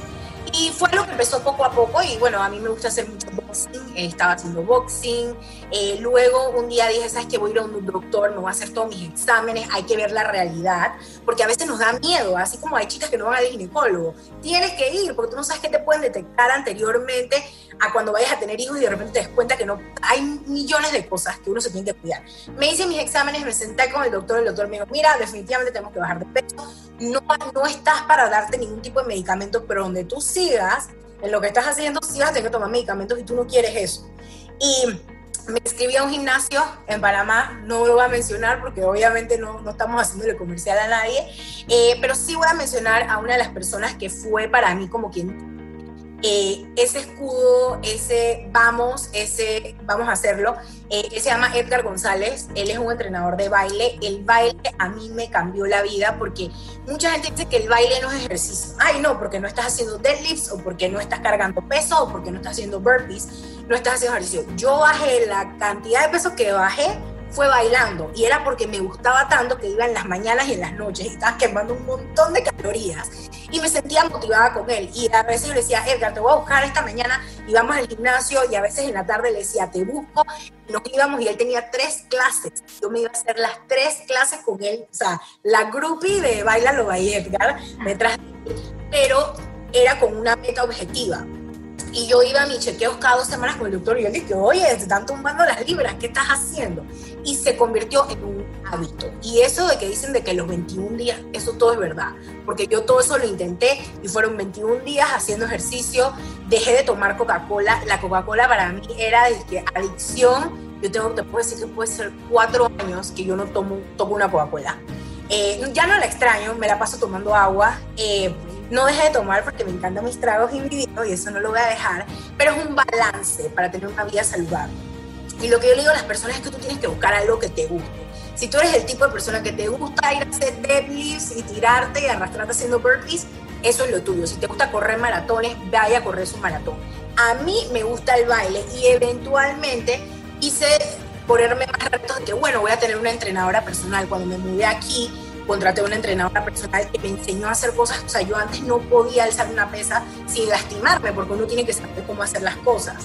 [0.53, 3.07] Y fue lo que empezó poco a poco y bueno, a mí me gusta hacer
[3.07, 5.35] mucho boxing, estaba haciendo boxing,
[5.71, 7.37] eh, luego un día dije, ¿sabes qué?
[7.37, 9.97] Voy a ir a un doctor, me voy a hacer todos mis exámenes, hay que
[9.97, 10.93] ver la realidad,
[11.25, 14.13] porque a veces nos da miedo, así como hay chicas que no van al ginecólogo,
[14.41, 17.43] tienes que ir porque tú no sabes qué te pueden detectar anteriormente
[17.79, 20.21] a cuando vayas a tener hijos y de repente te des cuenta que no, hay
[20.47, 22.23] millones de cosas que uno se tiene que cuidar.
[22.57, 25.71] Me hice mis exámenes, me senté con el doctor, el doctor me dijo, mira, definitivamente
[25.71, 26.55] tenemos que bajar de peso,
[26.99, 27.21] no,
[27.53, 30.89] no estás para darte ningún tipo de medicamento, pero donde tú sigas,
[31.21, 33.45] en lo que estás haciendo, sí vas a tener que tomar medicamentos y tú no
[33.45, 34.09] quieres eso.
[34.59, 34.87] Y
[35.51, 39.61] me inscribí a un gimnasio en Panamá, no lo voy a mencionar porque obviamente no,
[39.61, 41.25] no estamos haciéndole comercial a nadie,
[41.69, 44.87] eh, pero sí voy a mencionar a una de las personas que fue para mí
[44.89, 45.46] como quien
[46.23, 50.55] eh, ese escudo, ese vamos, ese vamos a hacerlo,
[50.89, 54.89] eh, él se llama Edgar González, él es un entrenador de baile, el baile a
[54.89, 56.49] mí me cambió la vida porque
[56.87, 59.97] mucha gente dice que el baile no es ejercicio, ay no, porque no estás haciendo
[59.99, 63.27] deadlifts o porque no estás cargando peso o porque no estás haciendo burpees,
[63.67, 64.45] no estás haciendo ejercicio.
[64.55, 66.97] Yo bajé la cantidad de peso que bajé
[67.31, 70.61] fue bailando y era porque me gustaba tanto que iba en las mañanas y en
[70.61, 73.09] las noches y estaba quemando un montón de calorías
[73.51, 74.89] y me sentía motivada con él.
[74.93, 77.87] Y a veces le decía, Edgar, te voy a buscar esta mañana y vamos al
[77.87, 80.25] gimnasio y a veces en la tarde le decía, te busco
[80.67, 83.99] y nos íbamos y él tenía tres clases, yo me iba a hacer las tres
[84.07, 88.17] clases con él, o sea, la groupie de Bailalo by Edgar detrás
[88.89, 89.33] pero
[89.73, 91.25] era con una meta objetiva
[91.97, 94.19] y yo iba a mi chequeos cada dos semanas con el doctor y yo le
[94.19, 96.85] dije, oye, te están tumbando las libras, ¿qué estás haciendo?
[97.23, 99.11] Y se convirtió en un hábito.
[99.23, 102.11] Y eso de que dicen de que los 21 días, eso todo es verdad,
[102.45, 106.13] porque yo todo eso lo intenté y fueron 21 días haciendo ejercicio,
[106.47, 110.51] dejé de tomar Coca-Cola, la Coca-Cola para mí era de adicción,
[110.83, 114.13] yo tengo, te puedo decir que puede ser cuatro años que yo no tomo, tomo
[114.13, 114.77] una Coca-Cola.
[115.29, 117.79] Eh, ya no la extraño, me la paso tomando agua.
[117.97, 118.33] Eh,
[118.69, 121.39] no dejé de tomar porque me encantan mis tragos y mi vino y eso no
[121.39, 122.05] lo voy a dejar,
[122.37, 124.73] pero es un balance para tener una vida saludable.
[125.41, 127.13] Y lo que yo le digo a las personas es que tú tienes que buscar
[127.13, 128.07] algo que te guste.
[128.35, 131.43] Si tú eres el tipo de persona que te gusta ir a hacer deadlifts y
[131.43, 133.25] tirarte y arrastrarte haciendo burpees,
[133.63, 134.27] eso es lo tuyo.
[134.27, 136.75] Si te gusta correr maratones, vaya a correr su maratón.
[137.17, 139.99] A mí me gusta el baile y eventualmente
[140.39, 140.67] hice
[141.25, 144.07] ponerme más retos de que, bueno, voy a tener una entrenadora personal.
[144.07, 145.11] Cuando me mudé aquí,
[145.47, 148.03] contraté una entrenadora personal que me enseñó a hacer cosas.
[148.05, 151.73] O sea, yo antes no podía alzar una pesa sin lastimarme, porque uno tiene que
[151.73, 152.95] saber cómo hacer las cosas.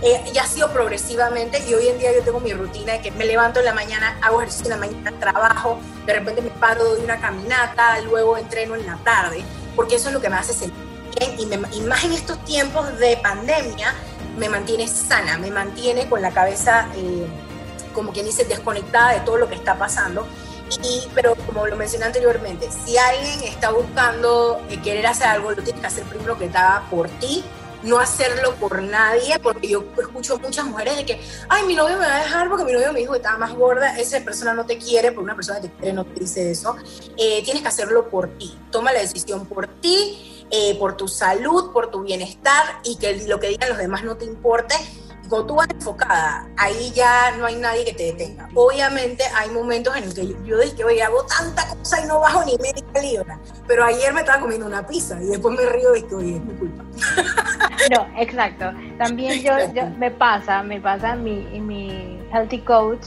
[0.00, 3.10] Eh, ya ha sido progresivamente y hoy en día yo tengo mi rutina de que
[3.10, 6.84] me levanto en la mañana, hago ejercicio en la mañana, trabajo, de repente me paro,
[6.84, 9.42] doy una caminata, luego entreno en la tarde,
[9.74, 10.84] porque eso es lo que me hace sentir
[11.18, 13.92] bien y, me, y más en estos tiempos de pandemia
[14.36, 17.26] me mantiene sana, me mantiene con la cabeza, eh,
[17.92, 20.28] como quien dice, desconectada de todo lo que está pasando
[20.82, 25.62] y, pero como lo mencioné anteriormente, si alguien está buscando eh, querer hacer algo, lo
[25.62, 27.44] tienes que hacer primero que haga por ti,
[27.82, 32.06] no hacerlo por nadie, porque yo escucho muchas mujeres de que, ay, mi novio me
[32.06, 34.66] va a dejar porque mi novio me dijo que estaba más gorda, esa persona no
[34.66, 36.76] te quiere, porque una persona que te quiere no te dice eso,
[37.16, 41.72] eh, tienes que hacerlo por ti, toma la decisión por ti, eh, por tu salud,
[41.72, 44.74] por tu bienestar y que lo que digan los demás no te importe
[45.28, 48.48] tú vas enfocada, ahí ya no hay nadie que te detenga.
[48.54, 52.44] Obviamente hay momentos en los que yo, dije, oye, hago tanta cosa y no bajo
[52.44, 56.02] ni media libra, pero ayer me estaba comiendo una pizza y después me río y
[56.02, 56.84] dije, oye, es mi culpa.
[57.90, 58.66] No, exacto.
[58.98, 59.52] También yo,
[59.98, 63.06] me pasa, me pasa mi, mi healthy coach,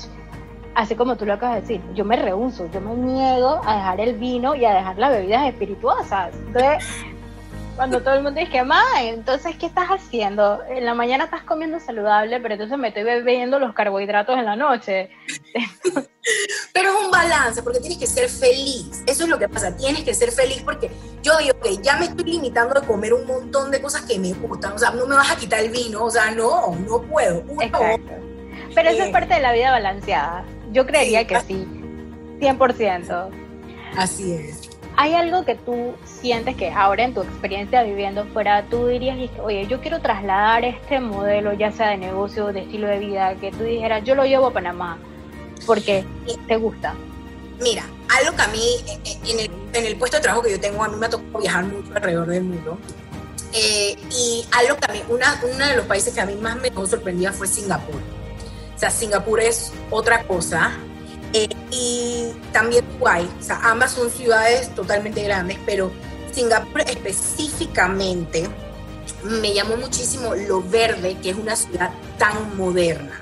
[0.76, 4.00] así como tú lo acabas de decir, yo me rehuso, yo me niego a dejar
[4.00, 6.34] el vino y a dejar las bebidas espirituosas.
[6.48, 6.84] Entonces,
[7.76, 10.62] cuando todo el mundo dice, ma, entonces, ¿qué estás haciendo?
[10.70, 14.56] En la mañana estás comiendo saludable, pero entonces me estoy bebiendo los carbohidratos en la
[14.56, 15.10] noche.
[16.74, 19.04] pero es un balance, porque tienes que ser feliz.
[19.08, 20.92] Eso es lo que pasa, tienes que ser feliz porque
[21.24, 24.34] yo digo, que ya me estoy limitando a comer un montón de cosas que me
[24.34, 24.74] gustan.
[24.74, 27.44] O sea, no me vas a quitar el vino, o sea, no, no puedo.
[27.62, 28.14] Exacto.
[28.74, 30.46] Pero eso es eh, parte de la vida balanceada.
[30.72, 31.68] Yo creería que sí,
[32.40, 33.30] 100%.
[33.98, 34.71] Así es.
[34.98, 39.66] ¿Hay algo que tú sientes que ahora en tu experiencia viviendo fuera, tú dirías, oye,
[39.68, 43.52] yo quiero trasladar este modelo, ya sea de negocio o de estilo de vida, que
[43.52, 45.00] tú dijeras, yo lo llevo a Panamá,
[45.66, 46.06] porque
[46.48, 46.94] te gusta?
[47.62, 47.86] Mira,
[48.20, 50.60] algo que a mí, eh, eh, en el, en el puesto de trabajo que yo
[50.60, 52.78] tengo, a mí me ha tocado viajar mucho alrededor del mundo.
[53.54, 56.56] Eh, y algo que a mí, una, uno de los países que a mí más
[56.58, 58.02] me sorprendía fue Singapur.
[58.76, 60.72] O sea, Singapur es otra cosa.
[61.34, 65.92] Eh, y también Dubái, o sea, ambas son ciudades totalmente grandes, pero
[66.34, 68.50] Singapur específicamente
[69.24, 73.20] me llamó muchísimo lo verde, que es una ciudad tan moderna,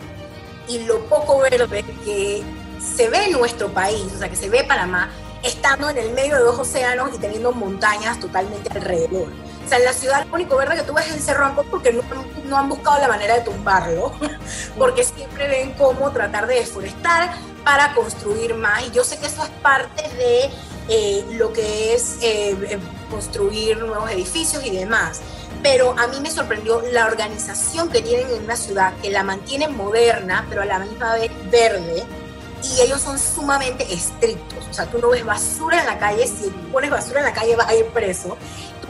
[0.68, 2.44] y lo poco verde que
[2.80, 5.10] se ve en nuestro país, o sea, que se ve Panamá,
[5.44, 9.28] estando en el medio de dos océanos y teniendo montañas totalmente alrededor.
[9.70, 11.68] O sea, en la ciudad lo único verde que tú ves es el Cerro Ancón
[11.70, 12.02] porque no,
[12.46, 14.12] no, han buscado la manera de tumbarlo,
[14.80, 18.88] porque siempre ven cómo tratar de deforestar para construir más.
[18.88, 20.50] Y yo sé que eso es parte de
[20.90, 22.80] eh, lo que es eh, eh,
[23.12, 25.22] construir nuevos edificios y demás.
[25.62, 29.78] Pero a mí me sorprendió la organización que tienen en una ciudad, que la mantienen
[29.78, 32.04] moderna, pero a la misma vez verde,
[32.64, 34.68] y ellos son sumamente estrictos.
[34.68, 37.56] O sea, tú no ves basura en la calle, si pones basura en la calle
[37.56, 38.36] vas a ir preso.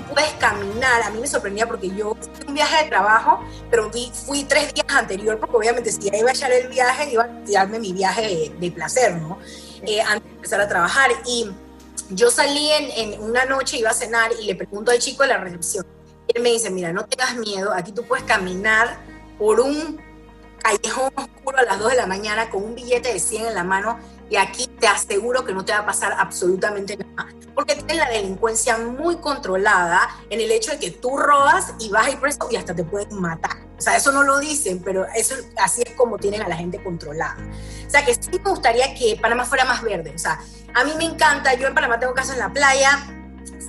[0.02, 1.02] Puedes caminar.
[1.04, 4.88] A mí me sorprendía porque yo fui un viaje de trabajo, pero fui, tres días
[4.90, 8.52] anterior porque obviamente si ya iba a echar el viaje, iba a tirarme mi viaje
[8.58, 9.40] de, placer, ¿no?
[9.84, 11.12] Eh, antes de empezar a trabajar.
[11.26, 11.50] Y
[12.10, 15.30] yo salí en, en, una noche, iba a cenar y le pregunto al chico de
[15.30, 15.86] la recepción.
[16.28, 19.00] Él me dice, mira, no tengas miedo, aquí tú puedes caminar
[19.38, 20.00] por un
[20.60, 23.64] callejón oscuro a las 2 de la mañana con un billete de 100 en la
[23.64, 27.30] mano y aquí te aseguro que no te va a pasar absolutamente nada.
[27.56, 32.08] Porque tienes la delincuencia muy controlada en el hecho de que tú robas y vas
[32.08, 33.58] a ir preso y hasta te pueden matar.
[33.78, 36.82] O sea, eso no lo dicen, pero eso así es como tienen a la gente
[36.84, 37.38] controlada.
[37.88, 40.14] O sea, que sí me gustaría que Panamá fuera más verde.
[40.14, 40.40] O sea,
[40.76, 43.00] a mí me encanta, yo en Panamá tengo casa en la playa,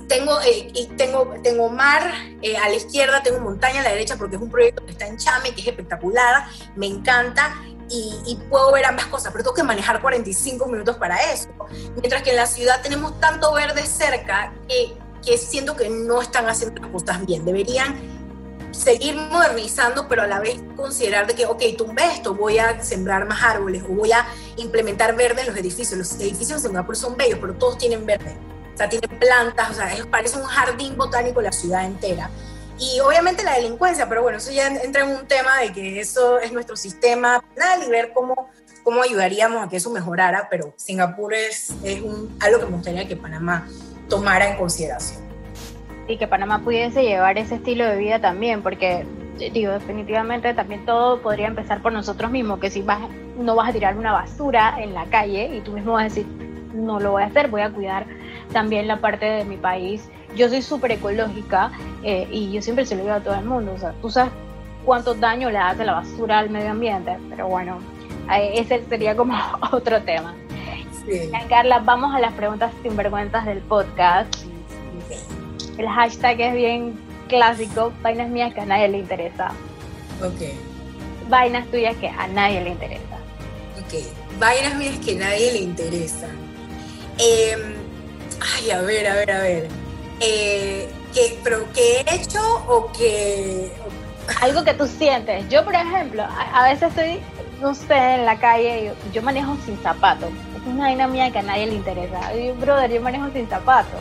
[0.07, 4.17] tengo, eh, y tengo, tengo mar eh, a la izquierda, tengo montaña a la derecha
[4.17, 6.45] porque es un proyecto que está en Chame, que es espectacular,
[6.75, 7.55] me encanta
[7.91, 11.49] y, puedo ver ambas cosas, pero tengo que manejar 45 minutos para eso.
[11.95, 14.93] Mientras que en la ciudad tenemos tanto verde cerca que,
[15.25, 17.43] que siento que no están haciendo las cosas bien.
[17.43, 17.95] Deberían
[18.71, 23.27] seguir modernizando, pero a la vez considerar de que, ok, tumbé esto, voy a sembrar
[23.27, 24.25] más árboles o voy a
[24.57, 25.97] implementar verde en los edificios.
[25.97, 28.35] Los edificios de Singapur son bellos, pero todos tienen verde.
[28.73, 32.29] O sea, tienen plantas, o sea, parece un jardín botánico la ciudad entera.
[32.81, 36.39] Y obviamente la delincuencia, pero bueno, eso ya entra en un tema de que eso
[36.39, 38.49] es nuestro sistema penal y ver cómo,
[38.83, 43.07] cómo ayudaríamos a que eso mejorara, pero Singapur es, es un, algo que me gustaría
[43.07, 43.67] que Panamá
[44.09, 45.21] tomara en consideración.
[46.07, 49.05] Y que Panamá pudiese llevar ese estilo de vida también, porque
[49.53, 52.99] digo, definitivamente también todo podría empezar por nosotros mismos, que si vas,
[53.37, 56.25] no vas a tirar una basura en la calle y tú mismo vas a decir,
[56.73, 58.07] no lo voy a hacer, voy a cuidar
[58.51, 60.09] también la parte de mi país.
[60.35, 61.71] Yo soy súper ecológica
[62.03, 64.31] eh, y yo siempre se lo digo a todo el mundo, o sea, tú sabes
[64.85, 67.79] cuánto daño le hace la basura al medio ambiente, pero bueno,
[68.31, 69.35] ese sería como
[69.71, 70.33] otro tema.
[71.05, 71.31] Sí.
[71.49, 74.33] Carla, vamos a las preguntas sinvergüenzas del podcast.
[75.77, 79.51] El hashtag es bien clásico, vainas mías que a nadie le interesa.
[80.19, 80.53] Ok.
[81.29, 83.17] Vainas tuyas que a nadie le interesa.
[83.79, 84.03] Ok,
[84.37, 86.27] vainas mías que a nadie le interesa.
[87.17, 87.55] Eh,
[88.55, 89.80] ay, a ver, a ver, a ver.
[90.21, 93.71] Eh, ¿qué, ¿Pero qué he hecho o qué...?
[94.41, 95.49] Algo que tú sientes.
[95.49, 97.19] Yo, por ejemplo, a, veces estoy,
[97.59, 100.29] no sé, en la calle, yo, yo manejo sin zapatos.
[100.55, 102.33] Es una vaina mía que a nadie le interesa.
[102.33, 103.99] Yo, brother, yo manejo sin zapatos.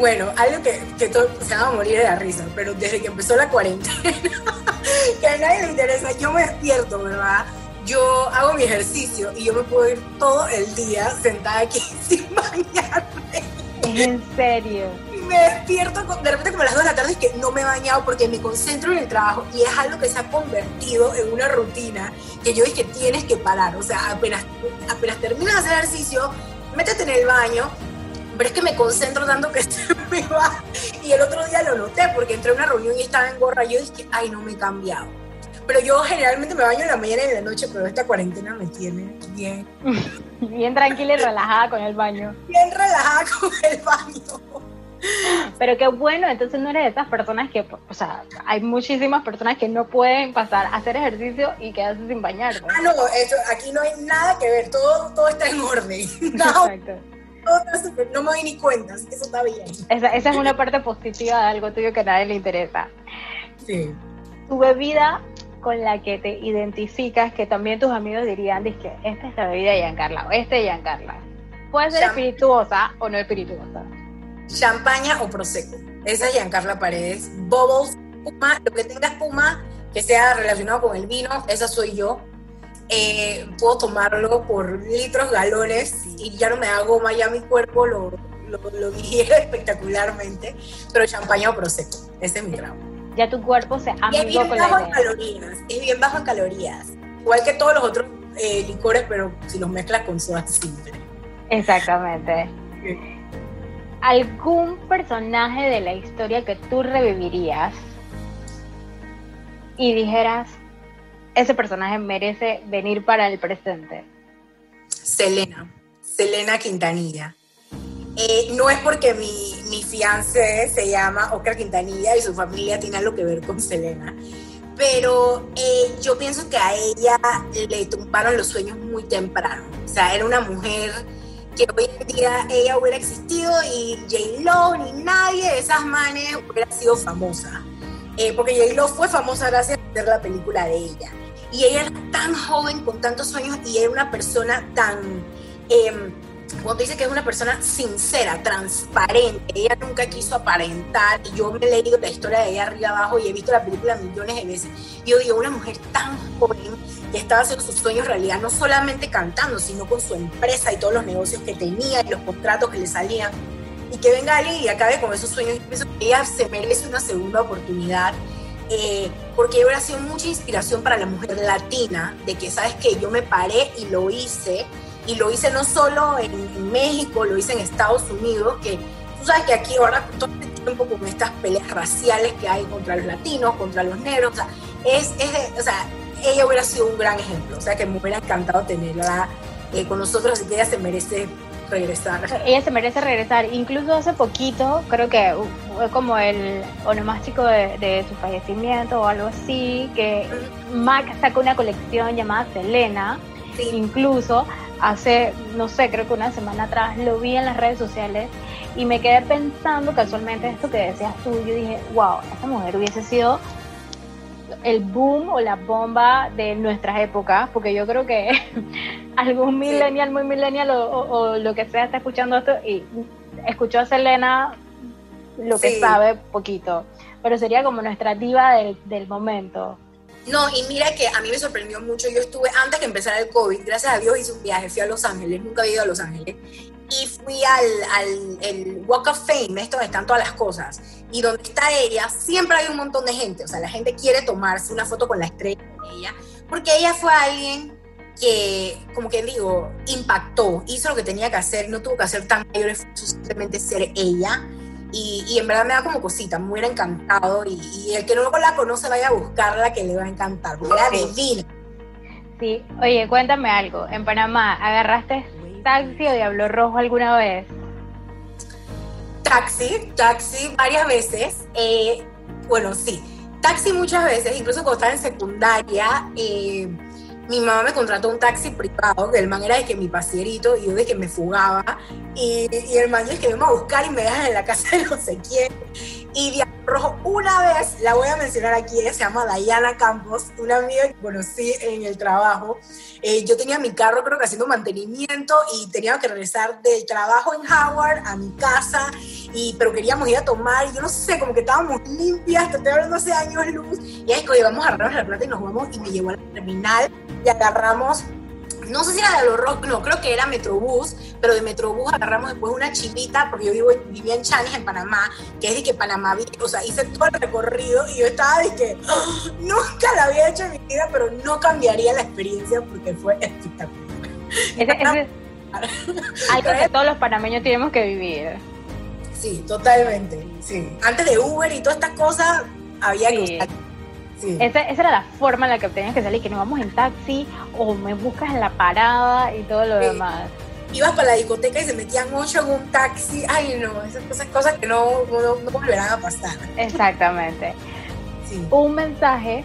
[0.00, 3.08] Bueno, algo que, que todo, se va a morir de la risa, pero desde que
[3.08, 3.94] empezó la cuarentena,
[5.20, 7.44] que a nadie le interesa, yo me despierto, ¿verdad?
[7.84, 12.26] yo hago mi ejercicio y yo me puedo ir todo el día sentada aquí sin
[12.34, 13.21] bañarme.
[13.84, 14.86] ¿En serio?
[15.26, 17.62] Me despierto de repente como a las 2 de la tarde y que no me
[17.62, 21.14] he bañado porque me concentro en el trabajo y es algo que se ha convertido
[21.14, 22.12] en una rutina
[22.44, 23.76] que yo dije que tienes que parar.
[23.76, 24.44] O sea, apenas,
[24.90, 26.30] apenas terminas de hacer ejercicio,
[26.76, 27.70] métete en el baño,
[28.36, 29.60] pero es que me concentro tanto que
[30.10, 30.62] me va.
[31.02, 33.64] Y el otro día lo noté porque entré a una reunión y estaba en gorra.
[33.64, 35.21] Y yo dije, ay, no me he cambiado
[35.66, 38.54] pero yo generalmente me baño en la mañana y en la noche, pero esta cuarentena
[38.54, 39.66] me tiene bien.
[40.40, 42.34] bien tranquila y relajada con el baño.
[42.48, 44.62] Bien relajada con el baño.
[45.58, 49.58] Pero qué bueno, entonces no eres de esas personas que, o sea, hay muchísimas personas
[49.58, 52.62] que no pueden pasar a hacer ejercicio y quedarse sin bañarse.
[52.68, 56.08] Ah, no, eso, aquí no hay nada que ver, todo, todo está en orden.
[56.32, 56.92] No, Exacto.
[58.12, 59.64] no me doy ni cuenta, así que eso está bien.
[59.88, 62.88] Esa, esa es una parte positiva de algo tuyo que a nadie le interesa.
[63.66, 63.92] Sí.
[64.48, 65.20] Tu bebida
[65.62, 69.70] con la que te identificas, que también tus amigos dirían, que esta es la bebida
[69.70, 71.14] de Giancarla, o este de Giancarla.
[71.70, 73.84] Puede ser espirituosa o no espirituosa.
[74.48, 75.76] Champaña o prosecco.
[76.04, 77.30] Esa es Giancarla Paredes.
[77.48, 82.20] Bubbles, espuma, lo que tenga espuma que sea relacionado con el vino, esa soy yo.
[82.88, 87.86] Eh, puedo tomarlo por litros, galones y ya no me hago goma, ya mi cuerpo
[87.86, 88.12] lo,
[88.48, 90.54] lo, lo espectacularmente.
[90.92, 94.48] Pero champaña o prosecco, ese es mi grado ya tu cuerpo se amigó es bien
[94.48, 96.92] bajo en calorías, es bien bajo en calorías.
[97.20, 100.92] Igual que todos los otros eh, licores, pero si los mezclas con soda simple.
[101.50, 102.48] Exactamente.
[104.00, 107.74] ¿Algún personaje de la historia que tú revivirías
[109.76, 110.48] y dijeras,
[111.34, 114.04] ese personaje merece venir para el presente?
[114.88, 115.70] Selena,
[116.00, 117.36] Selena Quintanilla.
[118.16, 122.98] Eh, no es porque mi, mi fiancé se llama Oscar Quintanilla y su familia tiene
[122.98, 124.14] algo que ver con Selena,
[124.76, 127.18] pero eh, yo pienso que a ella
[127.54, 129.64] le tumbaron los sueños muy temprano.
[129.84, 130.92] O sea, era una mujer
[131.56, 136.70] que hoy en día ella hubiera existido y J-Lo ni nadie de esas manes hubiera
[136.70, 137.62] sido famosa.
[138.18, 141.10] Eh, porque J-Lo fue famosa gracias a hacer la película de ella.
[141.50, 145.24] Y ella tan joven, con tantos sueños, y era una persona tan...
[145.70, 146.12] Eh,
[146.62, 151.64] cuando dice que es una persona sincera, transparente, ella nunca quiso aparentar, y yo me
[151.66, 154.44] he leído la historia de ella arriba abajo y he visto la película millones de
[154.44, 154.70] veces,
[155.04, 156.58] y yo digo, una mujer tan joven
[157.10, 160.94] que estaba haciendo sus sueños realidad, no solamente cantando, sino con su empresa y todos
[160.94, 163.32] los negocios que tenía y los contratos que le salían,
[163.92, 166.88] y que venga alguien y acabe con esos sueños, yo pienso que ella se merece
[166.88, 168.14] una segunda oportunidad,
[168.70, 173.10] eh, porque hubiera sido mucha inspiración para la mujer latina, de que, ¿sabes que Yo
[173.10, 174.64] me paré y lo hice,
[175.06, 178.78] y lo hice no solo en, México, lo hice en Estados Unidos, que
[179.18, 182.96] tú sabes que aquí ahora todo el tiempo con estas peleas raciales que hay contra
[182.96, 184.48] los latinos, contra los negros, o sea,
[184.84, 185.86] es, es o sea,
[186.24, 189.28] ella hubiera sido un gran ejemplo, o sea, que me hubiera encantado tenerla
[189.72, 191.28] eh, con nosotros, así que ella se merece
[191.70, 192.42] regresar.
[192.44, 193.46] Ella se merece regresar.
[193.52, 195.34] Incluso hace poquito, creo que
[195.74, 200.28] fue como el onomástico de, de su fallecimiento o algo así, que
[200.72, 203.18] Mac sacó una colección llamada Selena.
[203.72, 204.46] Incluso
[204.82, 208.28] hace, no sé, creo que una semana atrás lo vi en las redes sociales
[208.76, 211.30] y me quedé pensando casualmente esto que decías tú.
[211.46, 213.38] Yo dije, wow, esta mujer hubiese sido
[214.64, 218.32] el boom o la bomba de nuestras épocas, porque yo creo que
[219.16, 222.82] algún millennial, muy millennial o, lo que sea está escuchando esto y
[223.46, 224.56] escuchó a Selena
[225.38, 226.84] lo que sabe poquito,
[227.22, 229.78] pero sería como nuestra diva del, del momento.
[230.26, 232.08] No, y mira que a mí me sorprendió mucho.
[232.08, 234.86] Yo estuve, antes que empezara el COVID, gracias a Dios hice un viaje, fui a
[234.86, 236.36] Los Ángeles, nunca había ido a Los Ángeles,
[236.90, 237.64] y fui al,
[237.96, 242.08] al el Walk of Fame, esto donde están todas las cosas, y donde está ella,
[242.08, 245.18] siempre hay un montón de gente, o sea, la gente quiere tomarse una foto con
[245.18, 246.14] la estrella de ella,
[246.48, 247.78] porque ella fue alguien
[248.20, 252.28] que, como que digo, impactó, hizo lo que tenía que hacer, no tuvo que hacer
[252.28, 254.46] tan mayor esfuerzo, simplemente ser ella
[254.92, 257.44] y, en verdad me da como cosita, me hubiera encantado.
[257.46, 260.74] Y, el que no la conoce vaya a buscarla, que le va a encantar, porque
[260.74, 261.42] era divina.
[262.38, 263.86] Sí, oye, cuéntame algo.
[263.88, 265.24] En Panamá, ¿agarraste
[265.62, 267.46] taxi o Diablo Rojo alguna vez?
[269.22, 271.44] Taxi, taxi varias veces.
[271.54, 272.04] Eh,
[272.48, 273.02] bueno, sí,
[273.40, 276.10] taxi muchas veces, incluso cuando estaba en secundaria.
[276.16, 276.68] Eh,
[277.28, 280.56] mi mamá me contrató un taxi privado, que el man era de que mi pasierito
[280.56, 281.64] y yo de que me fugaba.
[282.14, 284.44] Y, y el man es que me iba a buscar y me dejan en la
[284.44, 285.52] casa de no sé quién.
[286.14, 290.58] Y de Rojo, una vez, la voy a mencionar aquí, se llama Dayana Campos, una
[290.58, 292.58] amiga que conocí en el trabajo.
[293.02, 297.32] Eh, yo tenía mi carro, creo que haciendo mantenimiento, y tenía que regresar del trabajo
[297.34, 298.90] en Howard a mi casa,
[299.32, 302.58] y, pero queríamos ir a tomar, y yo no sé, como que estábamos limpias, te
[302.58, 305.68] estoy hablando hace años luz, y ahí que a agarrar la plata y nos vamos,
[305.72, 306.92] y me llevó a la terminal,
[307.24, 308.04] y agarramos
[308.68, 311.92] no sé si era de los rock, no, creo que era Metrobús, pero de Metrobús
[311.92, 315.10] agarramos después una chivita, porque yo vivo, vivía en Chanis, en Panamá,
[315.40, 318.54] que es de que Panamá, o sea, hice todo el recorrido y yo estaba de
[318.54, 319.30] que ¡oh!
[319.40, 323.92] nunca la había hecho en mi vida, pero no cambiaría la experiencia porque fue espectacular.
[324.56, 325.08] Ese,
[326.32, 328.38] algo que todos los panameños tenemos que vivir.
[329.14, 330.76] Sí, totalmente, sí.
[330.82, 332.42] Antes de Uber y todas estas cosas,
[332.80, 333.38] había que
[334.22, 337.26] esa, era la forma en la que tenías que salir, que nos vamos en taxi
[337.56, 340.28] o me buscas en la parada y todo lo demás.
[340.72, 343.24] Ibas para la discoteca y se metían ocho en un taxi.
[343.28, 346.36] Ay, no, esas cosas, cosas que no, no, volverán a pasar.
[346.56, 347.54] Exactamente.
[348.50, 349.44] Un mensaje,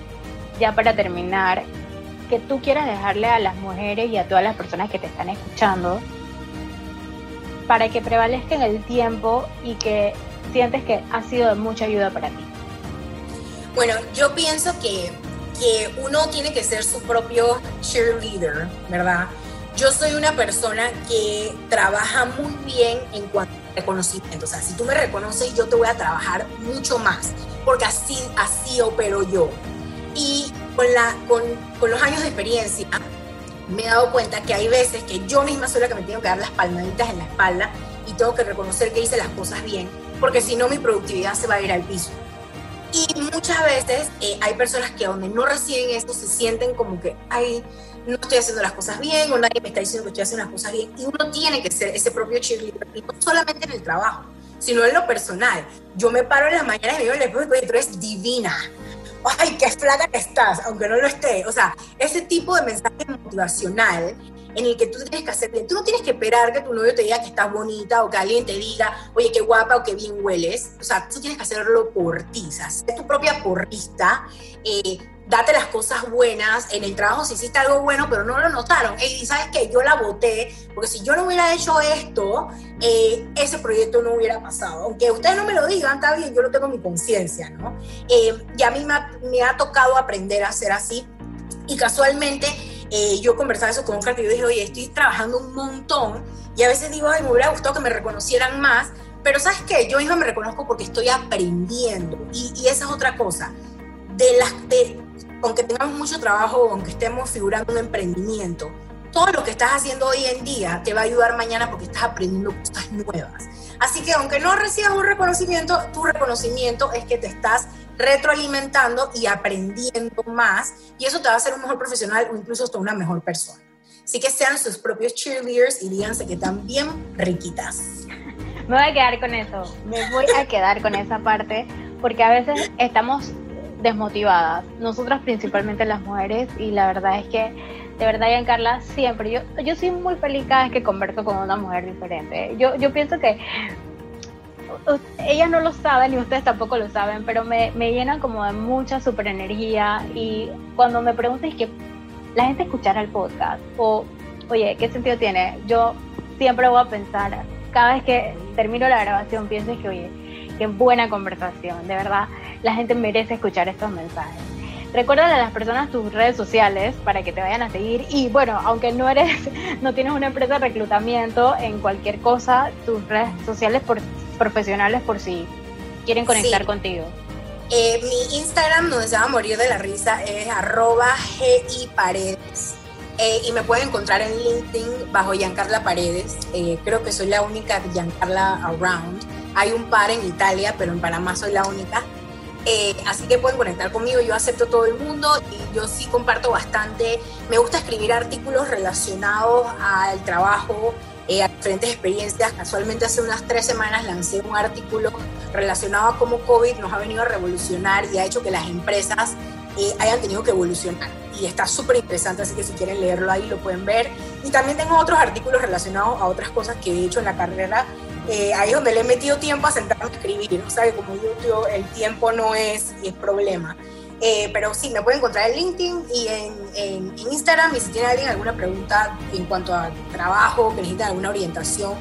[0.59, 1.63] ya para terminar,
[2.29, 5.29] que tú quieras dejarle a las mujeres y a todas las personas que te están
[5.29, 5.99] escuchando
[7.67, 10.13] para que prevalezca en el tiempo y que
[10.53, 12.43] sientes que ha sido de mucha ayuda para ti.
[13.77, 15.11] Bueno, yo pienso que,
[15.59, 19.27] que uno tiene que ser su propio cheerleader, ¿verdad?
[19.75, 24.45] Yo soy una persona que trabaja muy bien en cuanto a reconocimiento.
[24.45, 27.33] O sea, si tú me reconoces, yo te voy a trabajar mucho más,
[27.65, 29.51] porque así, así opero yo.
[30.15, 31.43] Y con, la, con,
[31.79, 32.87] con los años de experiencia,
[33.67, 36.19] me he dado cuenta que hay veces que yo misma soy la que me tengo
[36.19, 37.69] que dar las palmaditas en la espalda
[38.07, 39.87] y tengo que reconocer que hice las cosas bien,
[40.19, 42.09] porque si no mi productividad se va a ir al piso.
[42.93, 47.15] Y muchas veces eh, hay personas que donde no reciben esto se sienten como que,
[47.29, 47.63] ay,
[48.05, 50.53] no estoy haciendo las cosas bien o nadie me está diciendo que estoy haciendo las
[50.53, 50.91] cosas bien.
[50.97, 54.23] Y uno tiene que ser ese propio cheerleader, y no solamente en el trabajo,
[54.59, 55.65] sino en lo personal.
[55.95, 58.57] Yo me paro en las mañanas y me digo tú eres divina.
[59.39, 61.45] Ay, qué flaca que estás, aunque no lo esté.
[61.45, 64.15] O sea, ese tipo de mensaje motivacional
[64.57, 66.93] en el que tú tienes que hacer Tú no tienes que esperar que tu novio
[66.93, 69.93] te diga que estás bonita o que alguien te diga, oye, qué guapa o qué
[69.93, 70.71] bien hueles.
[70.79, 72.49] O sea, tú tienes que hacerlo por ti.
[72.51, 74.27] Ser tu propia porrista.
[74.63, 74.97] Eh,
[75.27, 76.73] date las cosas buenas.
[76.73, 78.95] En el trabajo si hiciste algo bueno, pero no lo notaron.
[78.99, 82.47] Y sabes que yo la voté, porque si yo no hubiera hecho esto,
[82.81, 84.85] eh, ese proyecto no hubiera pasado.
[84.85, 87.77] Aunque ustedes no me lo digan, está bien, yo lo tengo en mi conciencia, ¿no?
[88.09, 91.05] Eh, y a mí me ha, me ha, tocado aprender a ser así
[91.67, 92.47] Y casualmente
[92.91, 96.23] eh, yo conversaba eso con Oscar y yo dije, oye, estoy trabajando un montón
[96.55, 98.89] y a veces digo, ay, me hubiera gustado que me reconocieran más,
[99.23, 99.87] pero ¿sabes qué?
[99.89, 103.51] Yo misma me reconozco porque estoy aprendiendo y, y esa es otra cosa.
[104.15, 104.99] De las, de,
[105.43, 108.71] aunque tengamos mucho trabajo, aunque estemos figurando un emprendimiento,
[109.11, 112.03] todo lo que estás haciendo hoy en día te va a ayudar mañana porque estás
[112.03, 113.45] aprendiendo cosas nuevas.
[113.79, 117.67] Así que aunque no recibas un reconocimiento, tu reconocimiento es que te estás
[117.97, 122.63] retroalimentando y aprendiendo más y eso te va a hacer un mejor profesional o incluso
[122.63, 123.63] hasta una mejor persona.
[124.03, 126.87] Así que sean sus propios cheerleaders y díganse que están bien
[127.17, 128.05] riquitas.
[128.67, 131.67] Me voy a quedar con eso, me voy a quedar con esa parte
[132.01, 133.31] porque a veces estamos
[133.81, 139.31] desmotivadas, nosotras principalmente las mujeres y la verdad es que de verdad, Carla, siempre.
[139.31, 142.55] Yo, yo soy muy feliz cada vez que converso con una mujer diferente.
[142.57, 143.39] Yo, yo pienso que
[145.19, 148.53] ellas no lo saben y ustedes tampoco lo saben, pero me, me llenan como de
[148.53, 151.69] mucha super energía y cuando me preguntan que
[152.35, 154.05] la gente escuchara el podcast o,
[154.49, 155.57] oye, ¿qué sentido tiene?
[155.67, 155.93] Yo
[156.37, 160.09] siempre voy a pensar, cada vez que termino la grabación, pienso que, oye,
[160.57, 162.27] qué buena conversación, de verdad,
[162.63, 164.41] la gente merece escuchar estos mensajes.
[164.93, 168.05] Recuerda a las personas tus redes sociales para que te vayan a seguir.
[168.09, 169.37] Y bueno, aunque no eres,
[169.81, 173.99] no tienes una empresa de reclutamiento, en cualquier cosa, tus redes sociales por,
[174.37, 175.45] profesionales por si
[176.05, 177.05] quieren conectar contigo.
[177.69, 181.15] Eh, mi Instagram, donde se va a morir de la risa, es arroba
[181.67, 182.75] giparedes.
[183.19, 186.37] Eh, y me pueden encontrar en LinkedIn bajo Giancarla Paredes.
[186.53, 189.21] Eh, creo que soy la única Giancarla Around.
[189.55, 192.03] Hay un par en Italia, pero en Panamá soy la única.
[192.65, 196.51] Eh, así que pueden conectar conmigo, yo acepto todo el mundo y yo sí comparto
[196.51, 197.19] bastante.
[197.49, 200.93] Me gusta escribir artículos relacionados al trabajo,
[201.27, 202.53] eh, a diferentes experiencias.
[202.53, 205.11] Casualmente hace unas tres semanas lancé un artículo
[205.53, 209.33] relacionado a cómo COVID nos ha venido a revolucionar y ha hecho que las empresas
[209.77, 211.09] eh, hayan tenido que evolucionar.
[211.39, 214.09] Y está súper interesante, así que si quieren leerlo ahí lo pueden ver.
[214.43, 217.85] Y también tengo otros artículos relacionados a otras cosas que he hecho en la carrera
[218.29, 220.61] eh, ahí es donde le he metido tiempo a sentarme a escribir.
[220.65, 223.75] O sea que como yo, el tiempo no es, es problema.
[224.19, 227.75] Eh, pero sí, me pueden encontrar en LinkedIn y en, Instagram.
[227.75, 231.93] Y si tienen alguien alguna pregunta en cuanto a trabajo, que necesitan alguna orientación,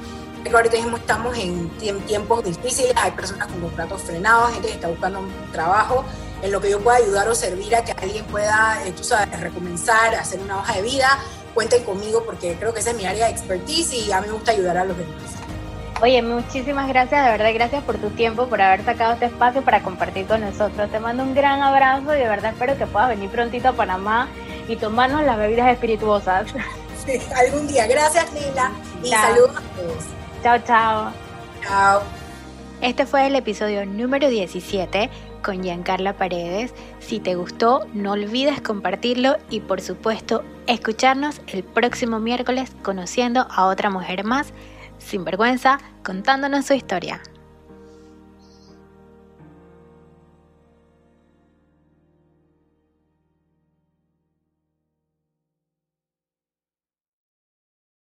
[0.43, 1.69] que ahorita mismo estamos en
[2.07, 6.05] tiempos difíciles, hay personas con contratos frenados, gente que está buscando un trabajo,
[6.43, 8.95] en lo que yo pueda ayudar o servir a que alguien pueda eh,
[9.41, 11.19] recomenzar, hacer una hoja de vida,
[11.55, 14.35] cuenten conmigo porque creo que esa es mi área de expertise y a mí me
[14.35, 15.36] gusta ayudar a los demás.
[16.03, 19.83] Oye, muchísimas gracias, de verdad, gracias por tu tiempo, por haber sacado este espacio para
[19.83, 20.91] compartir con nosotros.
[20.91, 24.29] Te mando un gran abrazo y de verdad espero que puedas venir prontito a Panamá
[24.69, 26.49] y tomarnos las bebidas espirituosas.
[27.07, 27.87] Sí, algún día.
[27.87, 28.73] Gracias, Lila.
[29.03, 30.05] Y saludos a todos.
[30.43, 31.13] Chao, chao.
[31.63, 32.03] Chao.
[32.81, 35.09] Este fue el episodio número 17
[35.43, 36.75] con Giancarla Paredes.
[36.99, 43.67] Si te gustó, no olvides compartirlo y por supuesto escucharnos el próximo miércoles conociendo a
[43.67, 44.53] otra mujer más
[45.07, 47.21] sin vergüenza, contándonos su historia.